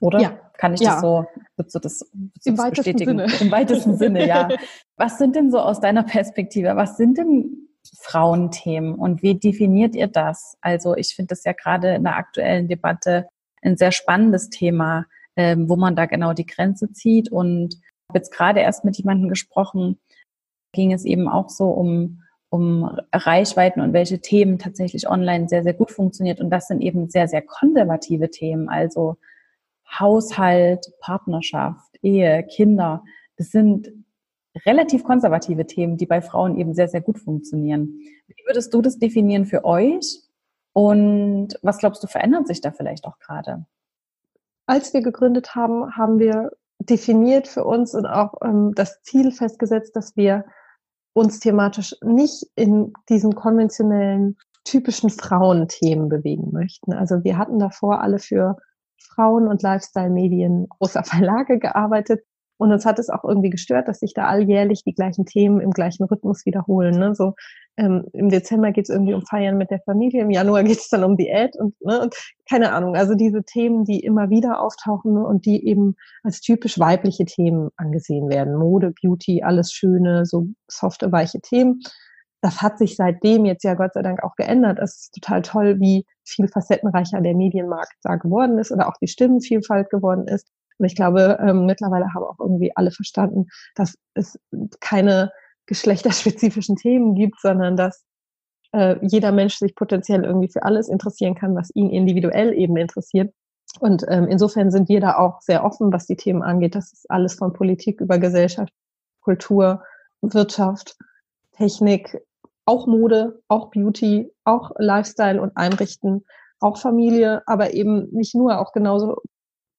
[0.00, 0.20] Oder?
[0.20, 0.38] Ja.
[0.56, 0.92] Kann ich ja.
[0.92, 3.18] das so, würdest du das, würdest Im das bestätigen?
[3.18, 3.26] Sinne.
[3.40, 4.48] Im weitesten Sinne, ja.
[4.96, 7.68] Was sind denn so aus deiner Perspektive, was sind denn
[8.00, 10.56] Frauenthemen und wie definiert ihr das?
[10.60, 13.26] Also ich finde das ja gerade in der aktuellen Debatte
[13.60, 15.06] ein sehr spannendes Thema,
[15.36, 17.30] ähm, wo man da genau die Grenze zieht.
[17.32, 17.74] Und
[18.08, 19.98] habe jetzt gerade erst mit jemandem gesprochen,
[20.72, 22.22] ging es eben auch so um
[22.54, 26.38] um Reichweiten und welche Themen tatsächlich online sehr, sehr gut funktioniert.
[26.38, 29.16] Und das sind eben sehr, sehr konservative Themen, also
[29.98, 33.02] Haushalt, Partnerschaft, Ehe, Kinder.
[33.36, 33.90] Das sind
[34.64, 37.88] relativ konservative Themen, die bei Frauen eben sehr, sehr gut funktionieren.
[38.28, 40.20] Wie würdest du das definieren für euch?
[40.72, 43.66] Und was glaubst du, verändert sich da vielleicht auch gerade?
[44.66, 49.96] Als wir gegründet haben, haben wir definiert für uns und auch ähm, das Ziel festgesetzt,
[49.96, 50.44] dass wir
[51.14, 56.92] uns thematisch nicht in diesen konventionellen, typischen Frauenthemen bewegen möchten.
[56.92, 58.56] Also wir hatten davor alle für
[58.98, 62.24] Frauen- und Lifestyle-Medien großer Verlage gearbeitet.
[62.56, 65.70] Und uns hat es auch irgendwie gestört, dass sich da alljährlich die gleichen Themen im
[65.70, 66.98] gleichen Rhythmus wiederholen.
[66.98, 67.14] Ne?
[67.14, 67.34] So
[67.76, 70.88] ähm, im Dezember geht es irgendwie um Feiern mit der Familie, im Januar geht es
[70.88, 72.14] dann um Diät und, ne, und
[72.48, 72.94] keine Ahnung.
[72.94, 77.70] Also diese Themen, die immer wieder auftauchen ne, und die eben als typisch weibliche Themen
[77.76, 78.54] angesehen werden.
[78.54, 81.80] Mode, Beauty, alles Schöne, so softe, weiche Themen.
[82.40, 84.78] Das hat sich seitdem jetzt ja Gott sei Dank auch geändert.
[84.78, 89.08] Es ist total toll, wie viel facettenreicher der Medienmarkt da geworden ist oder auch die
[89.08, 90.50] Stimmenvielfalt geworden ist.
[90.78, 94.38] Und ich glaube, ähm, mittlerweile haben auch irgendwie alle verstanden, dass es
[94.80, 95.32] keine
[95.66, 98.04] geschlechterspezifischen Themen gibt, sondern dass
[98.72, 103.32] äh, jeder Mensch sich potenziell irgendwie für alles interessieren kann, was ihn individuell eben interessiert.
[103.80, 106.74] Und ähm, insofern sind wir da auch sehr offen, was die Themen angeht.
[106.74, 108.72] Das ist alles von Politik über Gesellschaft,
[109.20, 109.82] Kultur,
[110.20, 110.96] Wirtschaft,
[111.52, 112.20] Technik,
[112.66, 116.24] auch Mode, auch Beauty, auch Lifestyle und Einrichten,
[116.60, 119.20] auch Familie, aber eben nicht nur, auch genauso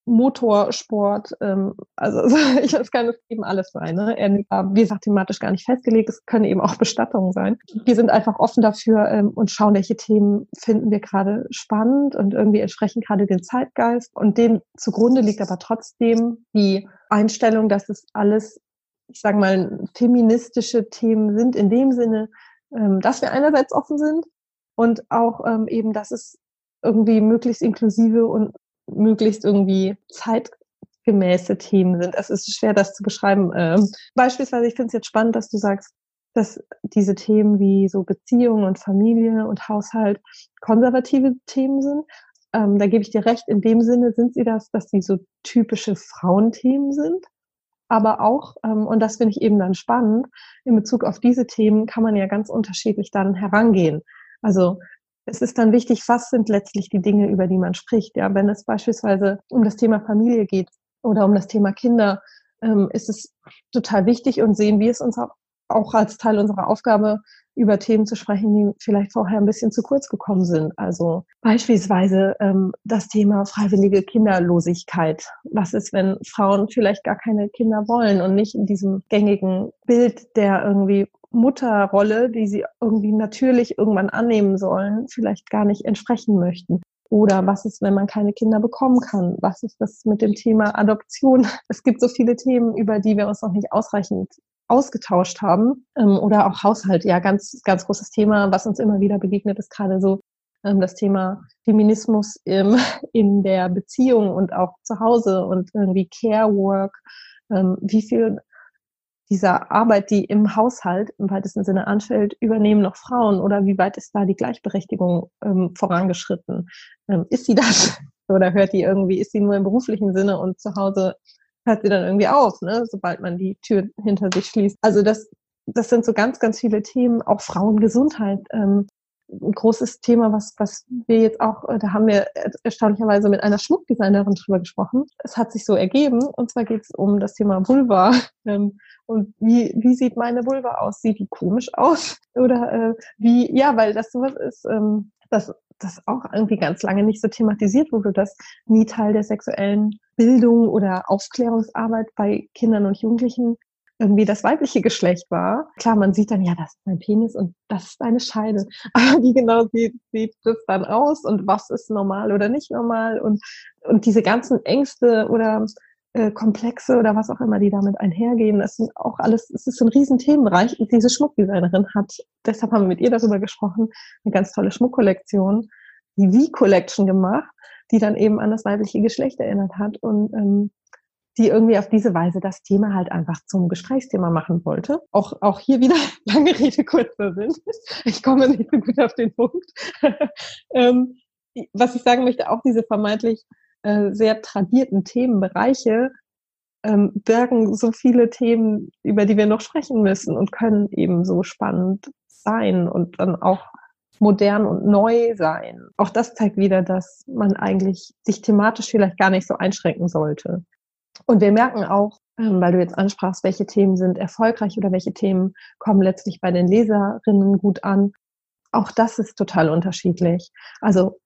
[0.06, 2.22] Motorsport, ähm, also
[2.62, 3.96] ich, es kann eben alles sein.
[3.96, 4.16] Ne?
[4.74, 7.58] Wie gesagt, thematisch gar nicht festgelegt, es können eben auch Bestattungen sein.
[7.86, 12.34] Wir sind einfach offen dafür ähm, und schauen, welche Themen finden wir gerade spannend und
[12.34, 14.16] irgendwie entsprechen gerade den Zeitgeist.
[14.16, 18.62] Und dem zugrunde liegt aber trotzdem die Einstellung, dass es alles,
[19.08, 22.30] ich sage mal, feministische Themen sind, in dem Sinne,
[22.76, 24.26] ähm, dass wir einerseits offen sind
[24.76, 26.38] und auch ähm, eben, dass es
[26.84, 28.56] irgendwie möglichst inklusive und
[28.88, 32.16] möglichst irgendwie zeitgemäße Themen sind.
[32.16, 33.52] Es ist schwer, das zu beschreiben.
[33.56, 35.94] Ähm, beispielsweise, ich finde es jetzt spannend, dass du sagst,
[36.34, 40.20] dass diese Themen wie so Beziehung und Familie und Haushalt
[40.60, 42.04] konservative Themen sind.
[42.54, 45.18] Ähm, da gebe ich dir recht, in dem Sinne sind sie das, dass sie so
[45.44, 47.26] typische Frauenthemen sind.
[47.88, 50.28] Aber auch, ähm, und das finde ich eben dann spannend,
[50.66, 54.02] in Bezug auf diese Themen kann man ja ganz unterschiedlich dann herangehen.
[54.42, 54.80] Also
[55.26, 58.16] es ist dann wichtig, was sind letztlich die Dinge, über die man spricht.
[58.16, 60.70] Ja, wenn es beispielsweise um das Thema Familie geht
[61.02, 62.22] oder um das Thema Kinder,
[62.62, 63.34] ähm, ist es
[63.72, 65.18] total wichtig und sehen wir es uns
[65.68, 67.22] auch, als Teil unserer Aufgabe,
[67.56, 70.74] über Themen zu sprechen, die vielleicht vorher ein bisschen zu kurz gekommen sind.
[70.78, 75.26] Also beispielsweise ähm, das Thema freiwillige Kinderlosigkeit.
[75.52, 80.36] Was ist, wenn Frauen vielleicht gar keine Kinder wollen und nicht in diesem gängigen Bild
[80.36, 86.82] der irgendwie Mutterrolle, die sie irgendwie natürlich irgendwann annehmen sollen, vielleicht gar nicht entsprechen möchten.
[87.10, 89.38] Oder was ist, wenn man keine Kinder bekommen kann?
[89.40, 91.46] Was ist das mit dem Thema Adoption?
[91.70, 94.30] Es gibt so viele Themen, über die wir uns noch nicht ausreichend
[94.68, 95.86] ausgetauscht haben.
[95.98, 99.70] Ähm, oder auch Haushalt, ja, ganz, ganz großes Thema, was uns immer wieder begegnet, ist
[99.70, 100.22] gerade so
[100.64, 106.98] ähm, das Thema Feminismus in der Beziehung und auch zu Hause und irgendwie Care Work.
[107.52, 108.40] Ähm, wie viel
[109.30, 113.98] dieser Arbeit, die im Haushalt im weitesten Sinne anfällt, übernehmen noch Frauen oder wie weit
[113.98, 116.68] ist da die Gleichberechtigung ähm, vorangeschritten?
[117.08, 117.98] Ähm, ist sie das
[118.28, 121.16] oder hört die irgendwie, ist sie nur im beruflichen Sinne und zu Hause
[121.66, 124.78] hört sie dann irgendwie auf, ne, sobald man die Tür hinter sich schließt?
[124.82, 125.30] Also das,
[125.66, 128.40] das sind so ganz, ganz viele Themen, auch Frauengesundheit.
[128.52, 128.88] Ähm,
[129.30, 132.28] ein großes Thema, was, was wir jetzt auch, äh, da haben wir
[132.64, 135.06] erstaunlicherweise mit einer Schmuckdesignerin drüber gesprochen.
[135.24, 138.12] Es hat sich so ergeben, und zwar geht es um das Thema Vulva.
[138.48, 141.02] Ähm, und wie, wie sieht meine Vulva aus?
[141.02, 142.20] Sieht die komisch aus?
[142.36, 147.02] Oder äh, wie, ja, weil das sowas ist, ähm, das, das auch irgendwie ganz lange
[147.02, 153.02] nicht so thematisiert wurde, dass nie Teil der sexuellen Bildung oder Aufklärungsarbeit bei Kindern und
[153.02, 153.58] Jugendlichen
[154.00, 155.70] irgendwie das weibliche Geschlecht war.
[155.78, 158.66] Klar, man sieht dann, ja, das ist mein Penis und das ist eine Scheide.
[158.94, 163.20] Aber wie genau sieht, sieht das dann aus und was ist normal oder nicht normal?
[163.20, 163.42] Und,
[163.84, 165.66] und diese ganzen Ängste oder
[166.14, 169.82] äh, Komplexe oder was auch immer, die damit einhergehen, das sind auch alles, es ist
[169.82, 170.78] ein riesen Themenbereich.
[170.92, 172.12] Diese Schmuckdesignerin hat,
[172.46, 173.90] deshalb haben wir mit ihr darüber gesprochen,
[174.24, 175.70] eine ganz tolle Schmuckkollektion,
[176.18, 177.50] die V-Collection gemacht,
[177.92, 179.98] die dann eben an das weibliche Geschlecht erinnert hat.
[179.98, 180.72] Und ähm,
[181.38, 185.02] die irgendwie auf diese Weise das Thema halt einfach zum Gesprächsthema machen wollte.
[185.12, 187.54] Auch, auch hier wieder lange Rede, kurzer Sinn.
[188.06, 189.72] Ich komme nicht so gut auf den Punkt.
[190.74, 191.18] ähm,
[191.74, 193.44] was ich sagen möchte, auch diese vermeintlich
[193.84, 196.12] äh, sehr tradierten Themenbereiche
[196.84, 201.44] ähm, bergen so viele Themen, über die wir noch sprechen müssen und können eben so
[201.44, 203.66] spannend sein und dann auch
[204.20, 205.82] modern und neu sein.
[205.98, 210.64] Auch das zeigt wieder, dass man eigentlich sich thematisch vielleicht gar nicht so einschränken sollte.
[211.26, 215.14] Und wir merken auch, ähm, weil du jetzt ansprachst, welche Themen sind erfolgreich oder welche
[215.14, 218.12] Themen kommen letztlich bei den Leserinnen gut an.
[218.72, 220.52] Auch das ist total unterschiedlich.
[220.82, 221.20] Also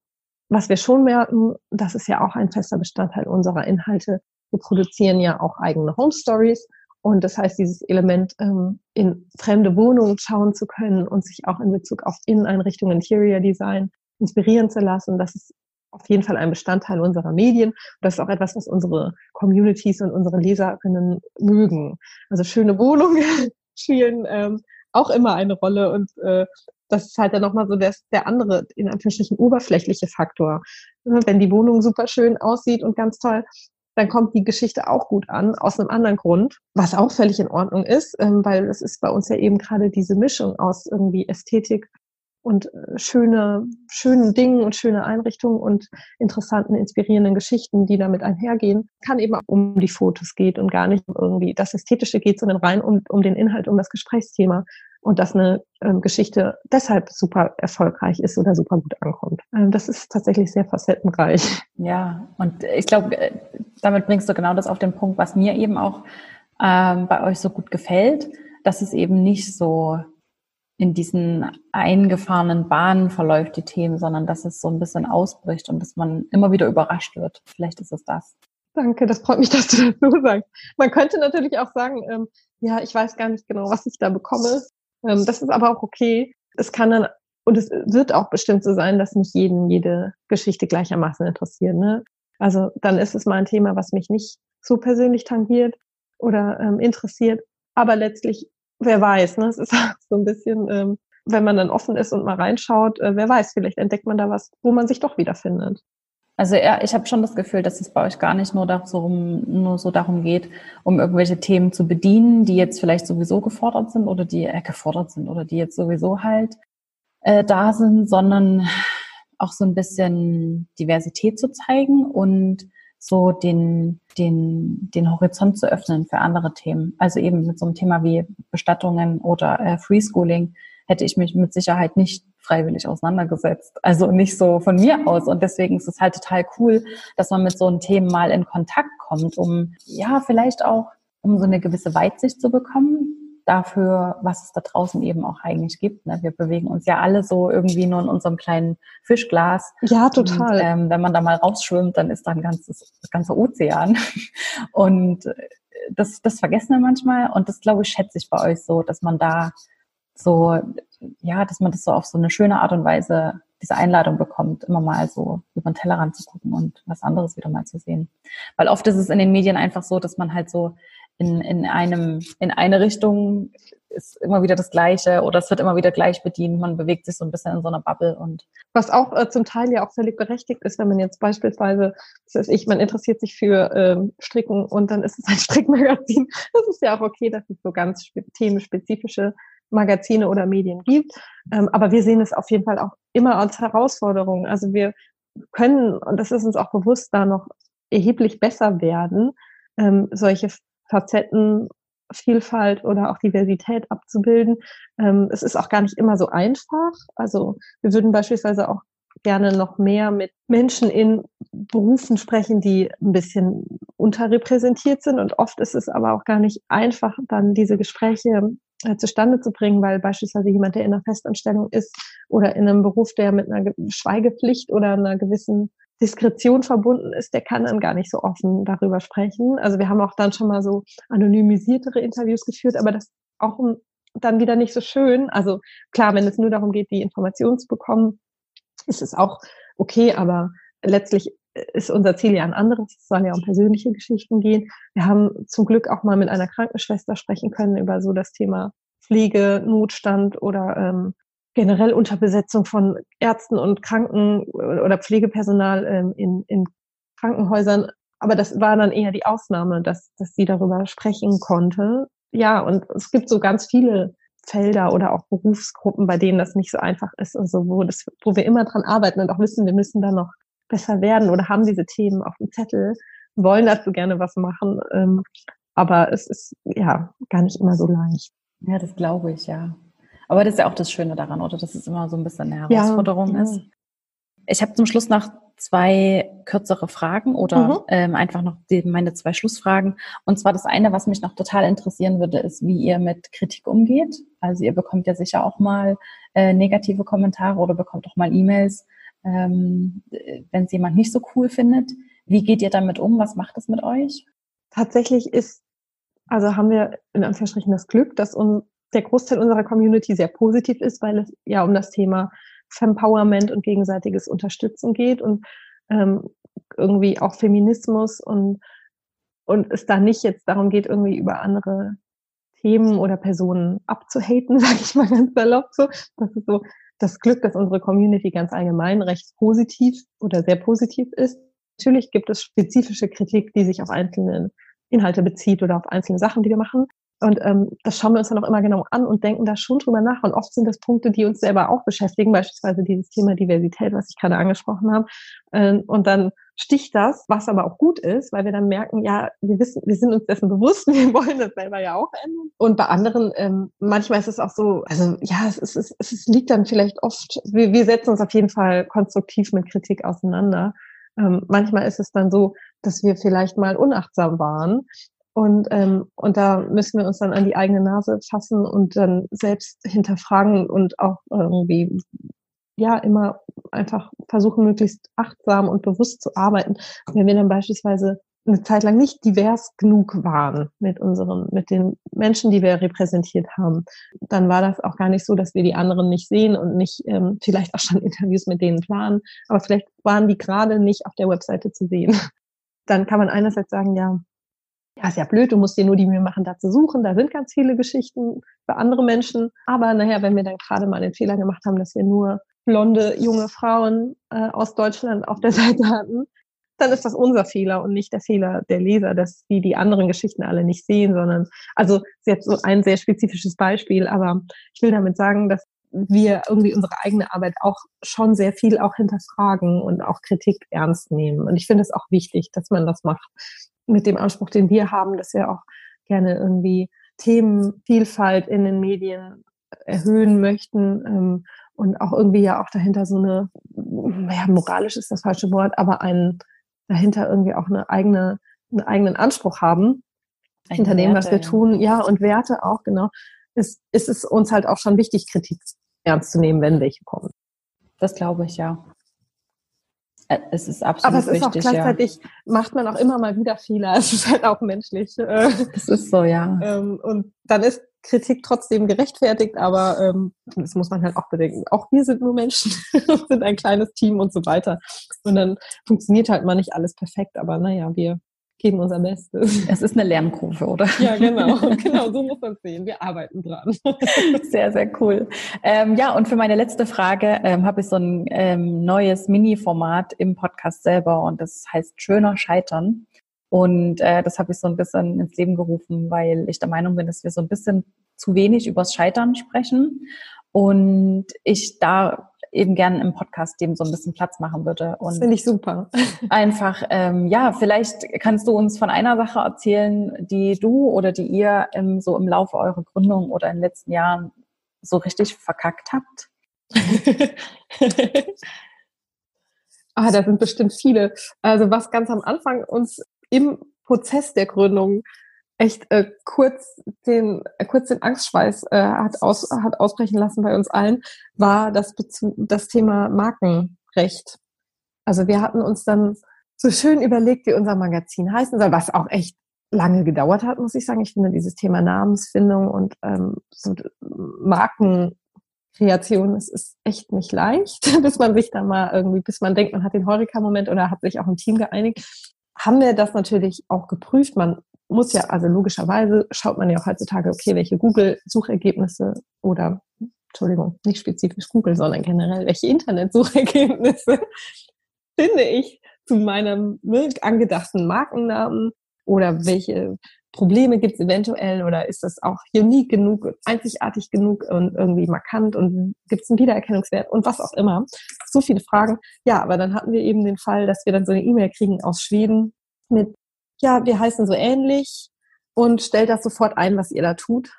[0.49, 4.21] was wir schon merken, das ist ja auch ein fester Bestandteil unserer Inhalte.
[4.51, 6.67] Wir produzieren ja auch eigene Home Stories.
[7.01, 11.59] Und das heißt, dieses Element, ähm, in fremde Wohnungen schauen zu können und sich auch
[11.59, 15.53] in Bezug auf Inneneinrichtungen, Interior Design inspirieren zu lassen, das ist
[15.91, 17.73] auf jeden Fall ein Bestandteil unserer Medien.
[18.01, 21.97] Das ist auch etwas, was unsere Communities und unsere Leserinnen mögen.
[22.29, 23.23] Also schöne Wohnungen
[23.75, 24.61] spielen ähm,
[24.91, 26.45] auch immer eine Rolle und äh,
[26.89, 30.61] das ist halt dann nochmal so der, der andere, in Anführungsstrichen, oberflächliche Faktor.
[31.03, 33.43] Wenn die Wohnung super schön aussieht und ganz toll,
[33.95, 37.49] dann kommt die Geschichte auch gut an, aus einem anderen Grund, was auch völlig in
[37.49, 41.27] Ordnung ist, ähm, weil es ist bei uns ja eben gerade diese Mischung aus irgendwie
[41.27, 41.89] Ästhetik
[42.41, 45.87] und äh, schöne, schönen Dingen und schöne Einrichtungen und
[46.19, 50.87] interessanten, inspirierenden Geschichten, die damit einhergehen, kann eben auch um die Fotos geht und gar
[50.87, 54.65] nicht um irgendwie das Ästhetische geht, sondern rein um, um den Inhalt, um das Gesprächsthema
[55.01, 59.41] und dass eine ähm, Geschichte deshalb super erfolgreich ist oder super gut ankommt.
[59.55, 61.61] Ähm, das ist tatsächlich sehr facettenreich.
[61.77, 63.31] Ja, und ich glaube, äh,
[63.81, 66.03] damit bringst du genau das auf den Punkt, was mir eben auch
[66.61, 68.29] ähm, bei euch so gut gefällt,
[68.63, 69.99] dass es eben nicht so
[70.79, 75.81] in diesen eingefahrenen Bahnen verläuft, die Themen, sondern dass es so ein bisschen ausbricht und
[75.81, 77.41] dass man immer wieder überrascht wird.
[77.45, 78.37] Vielleicht ist es das.
[78.73, 80.49] Danke, das freut mich, dass du das so sagst.
[80.77, 82.27] Man könnte natürlich auch sagen, ähm,
[82.61, 84.61] ja, ich weiß gar nicht genau, was ich da bekomme.
[85.05, 86.33] Ähm, das ist aber auch okay.
[86.55, 87.07] Es kann dann,
[87.43, 91.75] und es wird auch bestimmt so sein, dass nicht jeden jede Geschichte gleichermaßen interessiert.
[91.75, 92.05] Ne?
[92.37, 95.75] Also dann ist es mal ein Thema, was mich nicht so persönlich tangiert
[96.19, 97.41] oder ähm, interessiert.
[97.75, 98.47] Aber letztlich
[98.79, 99.47] wer weiß, ne?
[99.47, 99.73] Es ist
[100.09, 103.53] so ein bisschen, ähm, wenn man dann offen ist und mal reinschaut, äh, wer weiß,
[103.53, 105.81] vielleicht entdeckt man da was, wo man sich doch wiederfindet.
[106.39, 109.43] Also ja, ich habe schon das Gefühl, dass es bei euch gar nicht nur darum,
[109.45, 110.49] nur so darum geht,
[110.83, 115.11] um irgendwelche Themen zu bedienen, die jetzt vielleicht sowieso gefordert sind oder die äh, gefordert
[115.11, 116.55] sind oder die jetzt sowieso halt
[117.21, 118.65] äh, da sind, sondern
[119.37, 122.69] auch so ein bisschen Diversität zu zeigen und
[122.99, 126.93] so den, den, den Horizont zu öffnen für andere Themen.
[126.97, 130.53] Also eben mit so einem Thema wie Bestattungen oder äh, Freeschooling
[130.87, 133.77] hätte ich mich mit Sicherheit nicht freiwillig auseinandergesetzt.
[133.83, 135.27] Also nicht so von mir aus.
[135.27, 136.83] Und deswegen ist es halt total cool,
[137.15, 140.87] dass man mit so einem Themen mal in Kontakt kommt, um ja vielleicht auch
[141.21, 145.79] um so eine gewisse Weitsicht zu bekommen, dafür, was es da draußen eben auch eigentlich
[145.79, 146.05] gibt.
[146.05, 146.19] Ne?
[146.21, 149.73] Wir bewegen uns ja alle so irgendwie nur in unserem kleinen Fischglas.
[149.81, 150.55] Ja, total.
[150.55, 153.97] Und, ähm, wenn man da mal rausschwimmt, dann ist da ein ganzes, das ganze Ozean.
[154.71, 155.33] Und äh,
[155.89, 157.31] das, das vergessen wir manchmal.
[157.31, 159.51] Und das, glaube ich, schätze ich bei euch so, dass man da
[160.13, 160.59] so,
[161.21, 164.63] ja, dass man das so auf so eine schöne Art und Weise diese Einladung bekommt,
[164.65, 168.09] immer mal so über den Tellerrand zu gucken und was anderes wieder mal zu sehen.
[168.57, 170.75] Weil oft ist es in den Medien einfach so, dass man halt so
[171.19, 173.51] in, in einem, in eine Richtung
[173.89, 176.59] ist immer wieder das Gleiche oder es wird immer wieder gleich bedient.
[176.59, 178.47] Man bewegt sich so ein bisschen in so einer Bubble und.
[178.73, 181.93] Was auch äh, zum Teil ja auch völlig berechtigt ist, wenn man jetzt beispielsweise,
[182.25, 186.27] das ist ich, man interessiert sich für ähm, Stricken und dann ist es ein Strickmagazin.
[186.53, 189.33] Das ist ja auch okay, dass es so ganz spe themenspezifische
[189.71, 191.11] Magazine oder Medien gibt.
[191.51, 194.45] Ähm, aber wir sehen es auf jeden Fall auch immer als Herausforderung.
[194.45, 194.93] Also wir
[195.51, 197.47] können, und das ist uns auch bewusst, da noch
[197.89, 199.31] erheblich besser werden,
[199.77, 200.49] ähm, solche
[200.89, 204.57] Facettenvielfalt oder auch Diversität abzubilden.
[204.99, 206.91] Ähm, es ist auch gar nicht immer so einfach.
[207.15, 208.81] Also wir würden beispielsweise auch
[209.23, 213.65] gerne noch mehr mit Menschen in Berufen sprechen, die ein bisschen
[213.97, 215.19] unterrepräsentiert sind.
[215.19, 218.49] Und oft ist es aber auch gar nicht einfach, dann diese Gespräche
[218.83, 221.95] äh, zustande zu bringen, weil beispielsweise jemand, der in einer Festanstellung ist
[222.29, 225.71] oder in einem Beruf, der mit einer Schweigepflicht oder einer gewissen
[226.01, 229.59] Diskretion verbunden ist, der kann dann gar nicht so offen darüber sprechen.
[229.59, 233.59] Also wir haben auch dann schon mal so anonymisiertere Interviews geführt, aber das auch
[234.13, 235.29] dann wieder nicht so schön.
[235.29, 235.59] Also
[235.91, 238.19] klar, wenn es nur darum geht, die Informationen zu bekommen,
[238.87, 239.39] ist es auch
[239.77, 240.51] okay, aber
[240.83, 241.33] letztlich
[241.73, 242.95] ist unser Ziel ja ein anderes.
[242.97, 244.69] Es soll ja um persönliche Geschichten gehen.
[244.93, 248.73] Wir haben zum Glück auch mal mit einer Krankenschwester sprechen können über so das Thema
[249.01, 251.13] Pflege, Notstand oder ähm,
[251.55, 256.65] generell Unterbesetzung von Ärzten und Kranken oder Pflegepersonal ähm, in, in
[257.19, 257.87] Krankenhäusern.
[258.19, 262.07] Aber das war dann eher die Ausnahme, dass, dass sie darüber sprechen konnte.
[262.31, 264.13] Ja, und es gibt so ganz viele
[264.45, 268.05] Felder oder auch Berufsgruppen, bei denen das nicht so einfach ist und so, wo, das,
[268.23, 270.29] wo wir immer dran arbeiten und auch wissen, wir müssen da noch
[270.69, 272.93] besser werden oder haben diese Themen auf dem Zettel,
[273.35, 274.79] wollen dazu gerne was machen.
[274.91, 275.23] Ähm,
[275.75, 278.31] aber es ist ja gar nicht immer so leicht.
[278.61, 279.75] Ja, das glaube ich, ja.
[280.29, 281.57] Aber das ist ja auch das Schöne daran, oder?
[281.57, 283.59] Dass es immer so ein bisschen eine Herausforderung ja, ist.
[284.45, 287.79] Ich habe zum Schluss noch zwei kürzere Fragen oder mhm.
[287.89, 289.97] ähm, einfach noch die, meine zwei Schlussfragen.
[290.25, 293.67] Und zwar das eine, was mich noch total interessieren würde, ist, wie ihr mit Kritik
[293.67, 294.15] umgeht.
[294.39, 295.97] Also ihr bekommt ja sicher auch mal
[296.35, 298.85] äh, negative Kommentare oder bekommt auch mal E-Mails,
[299.25, 300.03] ähm,
[300.51, 301.91] wenn es jemand nicht so cool findet.
[302.25, 303.17] Wie geht ihr damit um?
[303.17, 304.25] Was macht es mit euch?
[304.69, 305.63] Tatsächlich ist,
[306.27, 308.63] also haben wir in Anführungsstrichen das Glück, dass uns
[308.93, 312.31] der Großteil unserer Community sehr positiv ist, weil es ja um das Thema
[312.69, 315.21] Fempowerment und gegenseitiges Unterstützen geht.
[315.21, 315.45] Und
[315.89, 316.29] ähm,
[316.77, 318.59] irgendwie auch Feminismus und,
[319.45, 321.95] und es da nicht jetzt darum geht, irgendwie über andere
[322.61, 325.87] Themen oder Personen abzuhaten, sage ich mal ganz salopp so.
[326.17, 326.61] Das ist so
[326.99, 331.39] das Glück, dass unsere Community ganz allgemein recht positiv oder sehr positiv ist.
[331.79, 334.51] Natürlich gibt es spezifische Kritik, die sich auf einzelne
[334.89, 336.87] Inhalte bezieht oder auf einzelne Sachen, die wir machen.
[337.21, 339.79] Und ähm, das schauen wir uns dann auch immer genau an und denken da schon
[339.79, 340.23] drüber nach.
[340.23, 344.09] Und oft sind das Punkte, die uns selber auch beschäftigen, beispielsweise dieses Thema Diversität, was
[344.09, 345.05] ich gerade angesprochen habe.
[345.51, 349.29] Ähm, und dann sticht das, was aber auch gut ist, weil wir dann merken, ja,
[349.41, 352.51] wir wissen, wir sind uns dessen bewusst, wir wollen das selber ja auch ändern.
[352.57, 356.25] Und bei anderen, ähm, manchmal ist es auch so, also ja, es, ist, es, es
[356.27, 360.73] liegt dann vielleicht oft, wir, wir setzen uns auf jeden Fall konstruktiv mit Kritik auseinander.
[361.17, 364.85] Ähm, manchmal ist es dann so, dass wir vielleicht mal unachtsam waren
[365.33, 369.27] und, ähm, und da müssen wir uns dann an die eigene Nase fassen und dann
[369.31, 371.97] selbst hinterfragen und auch irgendwie,
[372.77, 373.39] ja, immer
[373.71, 376.75] einfach versuchen, möglichst achtsam und bewusst zu arbeiten.
[377.13, 381.97] wenn wir dann beispielsweise eine Zeit lang nicht divers genug waren mit unseren, mit den
[382.11, 383.85] Menschen, die wir repräsentiert haben,
[384.21, 387.01] dann war das auch gar nicht so, dass wir die anderen nicht sehen und nicht
[387.05, 391.13] ähm, vielleicht auch schon Interviews mit denen planen, aber vielleicht waren die gerade nicht auf
[391.15, 392.15] der Webseite zu sehen.
[392.85, 394.19] Dann kann man einerseits sagen, ja,
[395.01, 397.03] ja, ist ja blöd, du musst dir nur die Mühe machen, da zu suchen.
[397.03, 399.49] Da sind ganz viele Geschichten für andere Menschen.
[399.65, 403.15] Aber naja, wenn wir dann gerade mal den Fehler gemacht haben, dass wir nur blonde,
[403.19, 406.25] junge Frauen äh, aus Deutschland auf der Seite hatten,
[406.77, 410.07] dann ist das unser Fehler und nicht der Fehler der Leser, dass die die anderen
[410.07, 414.41] Geschichten alle nicht sehen, sondern, also, jetzt so ein sehr spezifisches Beispiel, aber
[414.73, 418.95] ich will damit sagen, dass wir irgendwie unsere eigene Arbeit auch schon sehr viel auch
[418.95, 421.47] hinterfragen und auch Kritik ernst nehmen.
[421.47, 423.27] Und ich finde es auch wichtig, dass man das macht
[423.89, 425.61] mit dem Anspruch, den wir haben, dass wir auch
[426.05, 429.43] gerne irgendwie Themenvielfalt in den Medien
[429.85, 435.21] erhöhen möchten ähm, und auch irgendwie ja auch dahinter so eine, ja, moralisch ist das
[435.21, 436.39] falsche Wort, aber ein
[436.87, 438.39] dahinter irgendwie auch eine eigene,
[438.71, 440.03] einen eigenen Anspruch haben
[440.67, 443.09] Eine hinter dem, was wir tun, ja, und Werte auch, genau,
[443.55, 445.61] ist, ist es uns halt auch schon wichtig, Kritik
[446.03, 447.29] ernst zu nehmen, wenn welche kommen.
[447.99, 448.83] Das glaube ich, ja.
[450.29, 452.29] Äh, es ist absolut Aber es ist auch gleichzeitig, ja.
[452.45, 453.93] macht man auch immer mal wieder Fehler.
[453.97, 455.17] Es ist halt auch menschlich.
[455.17, 455.49] Äh.
[455.73, 456.59] Das ist so, ja.
[456.61, 461.65] Ähm, und dann ist Kritik trotzdem gerechtfertigt, aber ähm, das muss man halt auch bedenken.
[461.69, 462.71] Auch wir sind nur Menschen,
[463.27, 464.79] sind ein kleines Team und so weiter.
[465.23, 468.19] Und dann funktioniert halt mal nicht alles perfekt, aber naja, wir
[468.59, 469.67] geben unser Bestes.
[469.67, 470.87] Es ist eine Lernkurve, oder?
[470.99, 471.57] Ja, genau.
[471.81, 472.85] Genau, so muss man es sehen.
[472.85, 473.73] Wir arbeiten dran.
[474.43, 475.29] Sehr, sehr cool.
[475.63, 480.13] Ähm, ja, und für meine letzte Frage ähm, habe ich so ein ähm, neues Mini-Format
[480.17, 483.07] im Podcast selber und das heißt Schöner Scheitern.
[483.49, 486.95] Und äh, das habe ich so ein bisschen ins Leben gerufen, weil ich der Meinung
[486.95, 487.85] bin, dass wir so ein bisschen
[488.15, 490.05] zu wenig übers Scheitern sprechen.
[490.51, 494.95] Und ich da eben gern im Podcast dem so ein bisschen Platz machen würde.
[494.99, 495.89] Und das finde ich super.
[496.29, 501.27] Einfach, ähm, ja, vielleicht kannst du uns von einer Sache erzählen, die du oder die
[501.27, 504.31] ihr im, so im Laufe eurer Gründung oder in den letzten Jahren
[504.81, 506.29] so richtig verkackt habt.
[509.95, 511.13] ah, da sind bestimmt viele.
[511.41, 515.03] Also was ganz am Anfang uns im Prozess der Gründung
[515.59, 520.55] echt äh, kurz den äh, kurz den Angstschweiß äh, hat aus hat ausbrechen lassen bei
[520.55, 521.03] uns allen
[521.35, 524.39] war das Bezug, das Thema Markenrecht.
[525.05, 526.15] Also wir hatten uns dann
[526.55, 529.35] so schön überlegt, wie unser Magazin heißen soll, was auch echt
[529.71, 531.01] lange gedauert hat, muss ich sagen.
[531.01, 538.17] Ich finde dieses Thema Namensfindung und ähm, so Markenkreation, das ist echt nicht leicht, bis
[538.17, 541.19] man sich da mal irgendwie, bis man denkt, man hat den Heureka-Moment oder hat sich
[541.19, 542.05] auch im Team geeinigt.
[542.57, 544.35] Haben wir das natürlich auch geprüft.
[544.35, 549.81] Man muss ja, also logischerweise schaut man ja auch heutzutage, okay, welche Google-Suchergebnisse oder,
[550.29, 554.19] Entschuldigung, nicht spezifisch Google, sondern generell, welche Internetsuchergebnisse
[555.19, 556.79] finde ich zu meinem
[557.21, 558.71] angedachten Markennamen
[559.05, 559.97] oder welche
[560.31, 565.55] Probleme gibt es eventuell oder ist das auch unique genug, einzigartig genug und irgendwie markant
[565.55, 567.85] und gibt es einen Wiedererkennungswert und was auch immer.
[568.27, 568.97] So viele Fragen.
[569.25, 571.83] Ja, aber dann hatten wir eben den Fall, dass wir dann so eine E-Mail kriegen
[571.83, 572.53] aus Schweden
[572.89, 573.15] mit
[573.61, 575.09] ja, wir heißen so ähnlich
[575.53, 577.51] und stellt das sofort ein, was ihr da tut.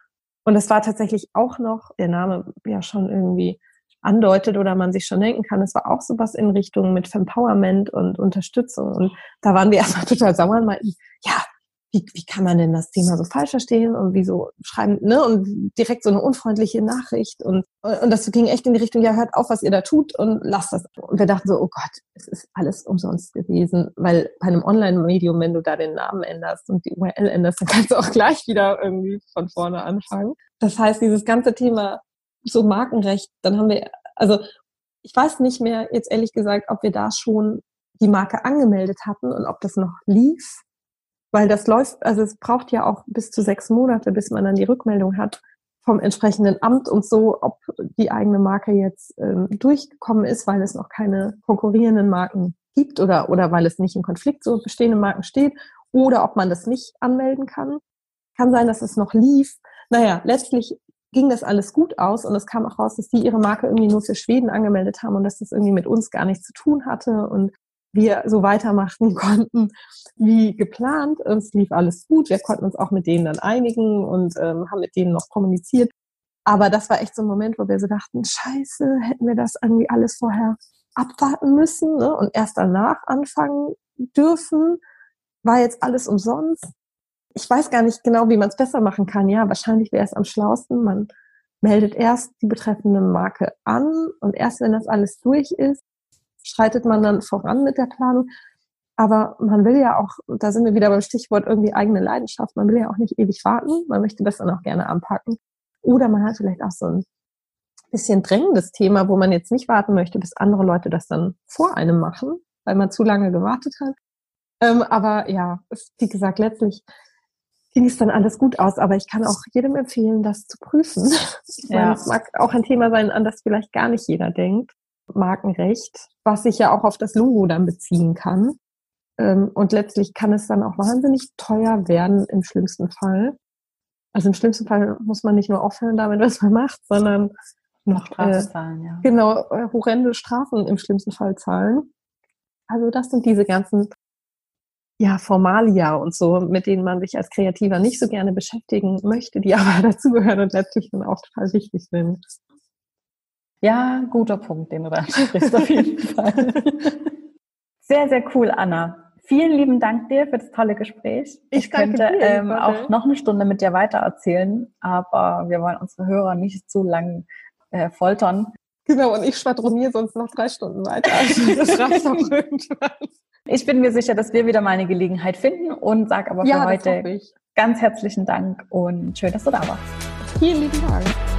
[0.45, 3.61] Und es war tatsächlich auch noch, der Name ja schon irgendwie
[4.03, 7.91] andeutet oder man sich schon denken kann, es war auch sowas in Richtung mit Empowerment
[7.91, 8.95] und Unterstützung.
[8.95, 10.95] Und da waren wir erstmal total sauer und meinten,
[11.25, 11.45] ja,
[11.93, 15.73] wie, wie kann man denn das Thema so falsch verstehen und wieso schreiben, ne, und
[15.77, 19.35] direkt so eine unfreundliche Nachricht und, und das ging echt in die Richtung, ja, hört
[19.35, 20.85] auf, was ihr da tut und lasst das.
[21.01, 25.41] Und wir dachten so, oh Gott, es ist alles umsonst gewesen, weil bei einem Online-Medium,
[25.41, 28.47] wenn du da den Namen änderst und die URL änderst, dann kannst du auch gleich
[28.47, 30.35] wieder irgendwie von vorne anfangen.
[30.61, 32.01] Das heißt, dieses ganze Thema
[32.45, 34.39] so Markenrecht, dann haben wir, also
[35.03, 37.63] ich weiß nicht mehr jetzt ehrlich gesagt, ob wir da schon
[38.01, 40.63] die Marke angemeldet hatten und ob das noch lief.
[41.33, 44.57] Weil das läuft, also es braucht ja auch bis zu sechs Monate, bis man dann
[44.57, 45.41] die Rückmeldung hat
[45.83, 50.75] vom entsprechenden Amt und so, ob die eigene Marke jetzt ähm, durchgekommen ist, weil es
[50.75, 55.23] noch keine konkurrierenden Marken gibt oder, oder weil es nicht in Konflikt zu bestehenden Marken
[55.23, 55.55] steht
[55.93, 57.79] oder ob man das nicht anmelden kann.
[58.37, 59.57] Kann sein, dass es noch lief.
[59.89, 60.79] Naja, letztlich
[61.13, 63.89] ging das alles gut aus und es kam auch raus, dass die ihre Marke irgendwie
[63.89, 66.87] nur für Schweden angemeldet haben und dass das irgendwie mit uns gar nichts zu tun
[66.87, 67.53] hatte und
[67.93, 69.71] wir so weitermachen konnten
[70.17, 71.21] wie geplant.
[71.21, 72.31] Es lief alles gut.
[72.31, 75.91] Wir konnten uns auch mit denen dann einigen und ähm, haben mit denen noch kommuniziert.
[76.45, 79.55] Aber das war echt so ein Moment, wo wir so dachten, scheiße, hätten wir das
[79.63, 80.57] irgendwie alles vorher
[80.95, 82.17] abwarten müssen ne?
[82.17, 84.79] und erst danach anfangen dürfen.
[85.43, 86.67] War jetzt alles umsonst
[87.35, 89.29] ich weiß gar nicht genau, wie man es besser machen kann.
[89.29, 91.09] Ja, wahrscheinlich wäre es am schlausten, man
[91.61, 95.83] meldet erst die betreffende Marke an und erst wenn das alles durch ist,
[96.43, 98.29] schreitet man dann voran mit der Planung.
[98.97, 102.69] Aber man will ja auch, da sind wir wieder beim Stichwort irgendwie eigene Leidenschaft, man
[102.69, 105.39] will ja auch nicht ewig warten, man möchte das dann auch gerne anpacken.
[105.83, 107.05] Oder man hat vielleicht auch so ein
[107.91, 111.77] bisschen drängendes Thema, wo man jetzt nicht warten möchte, bis andere Leute das dann vor
[111.77, 113.95] einem machen, weil man zu lange gewartet hat.
[114.61, 115.61] Ähm, aber ja,
[115.99, 116.85] wie gesagt, letztlich
[117.73, 118.79] ging es dann alles gut aus.
[118.79, 121.11] Aber ich kann auch jedem empfehlen, das zu prüfen.
[121.69, 121.93] Ja.
[121.93, 124.73] es mag auch ein Thema sein, an das vielleicht gar nicht jeder denkt.
[125.15, 128.53] Markenrecht, was sich ja auch auf das Logo dann beziehen kann.
[129.19, 133.37] Ähm, und letztlich kann es dann auch wahnsinnig teuer werden im schlimmsten Fall.
[134.13, 137.31] Also im schlimmsten Fall muss man nicht nur aufhören damit, was man macht, sondern
[137.85, 139.01] noch äh, zahlen, ja.
[139.03, 141.93] Genau, äh, horrende Strafen im schlimmsten Fall zahlen.
[142.67, 143.89] Also das sind diese ganzen
[145.01, 149.41] ja, Formalia und so, mit denen man sich als Kreativer nicht so gerne beschäftigen möchte,
[149.41, 152.25] die aber dazugehören und letztlich dann auch total wichtig sind.
[153.61, 156.53] Ja, guter Punkt, den du da ansprichst, auf jeden Fall.
[157.81, 159.13] Sehr, sehr cool, Anna.
[159.25, 161.39] Vielen lieben Dank dir für das tolle Gespräch.
[161.51, 165.77] Ich, ich könnte dir, ähm, auch noch eine Stunde mit dir weitererzählen, aber wir wollen
[165.77, 167.27] unsere Hörer nicht zu lang
[167.71, 168.47] äh, foltern.
[168.87, 171.13] Genau, und ich schwadroniere sonst noch drei Stunden weiter.
[171.13, 172.91] Also das reicht auch irgendwann.
[173.47, 176.49] Ich bin mir sicher, dass wir wieder mal eine Gelegenheit finden und sage aber für
[176.49, 177.21] ja, heute
[177.55, 180.39] ganz herzlichen Dank und schön, dass du da warst.
[180.39, 181.30] Vielen lieben Dank.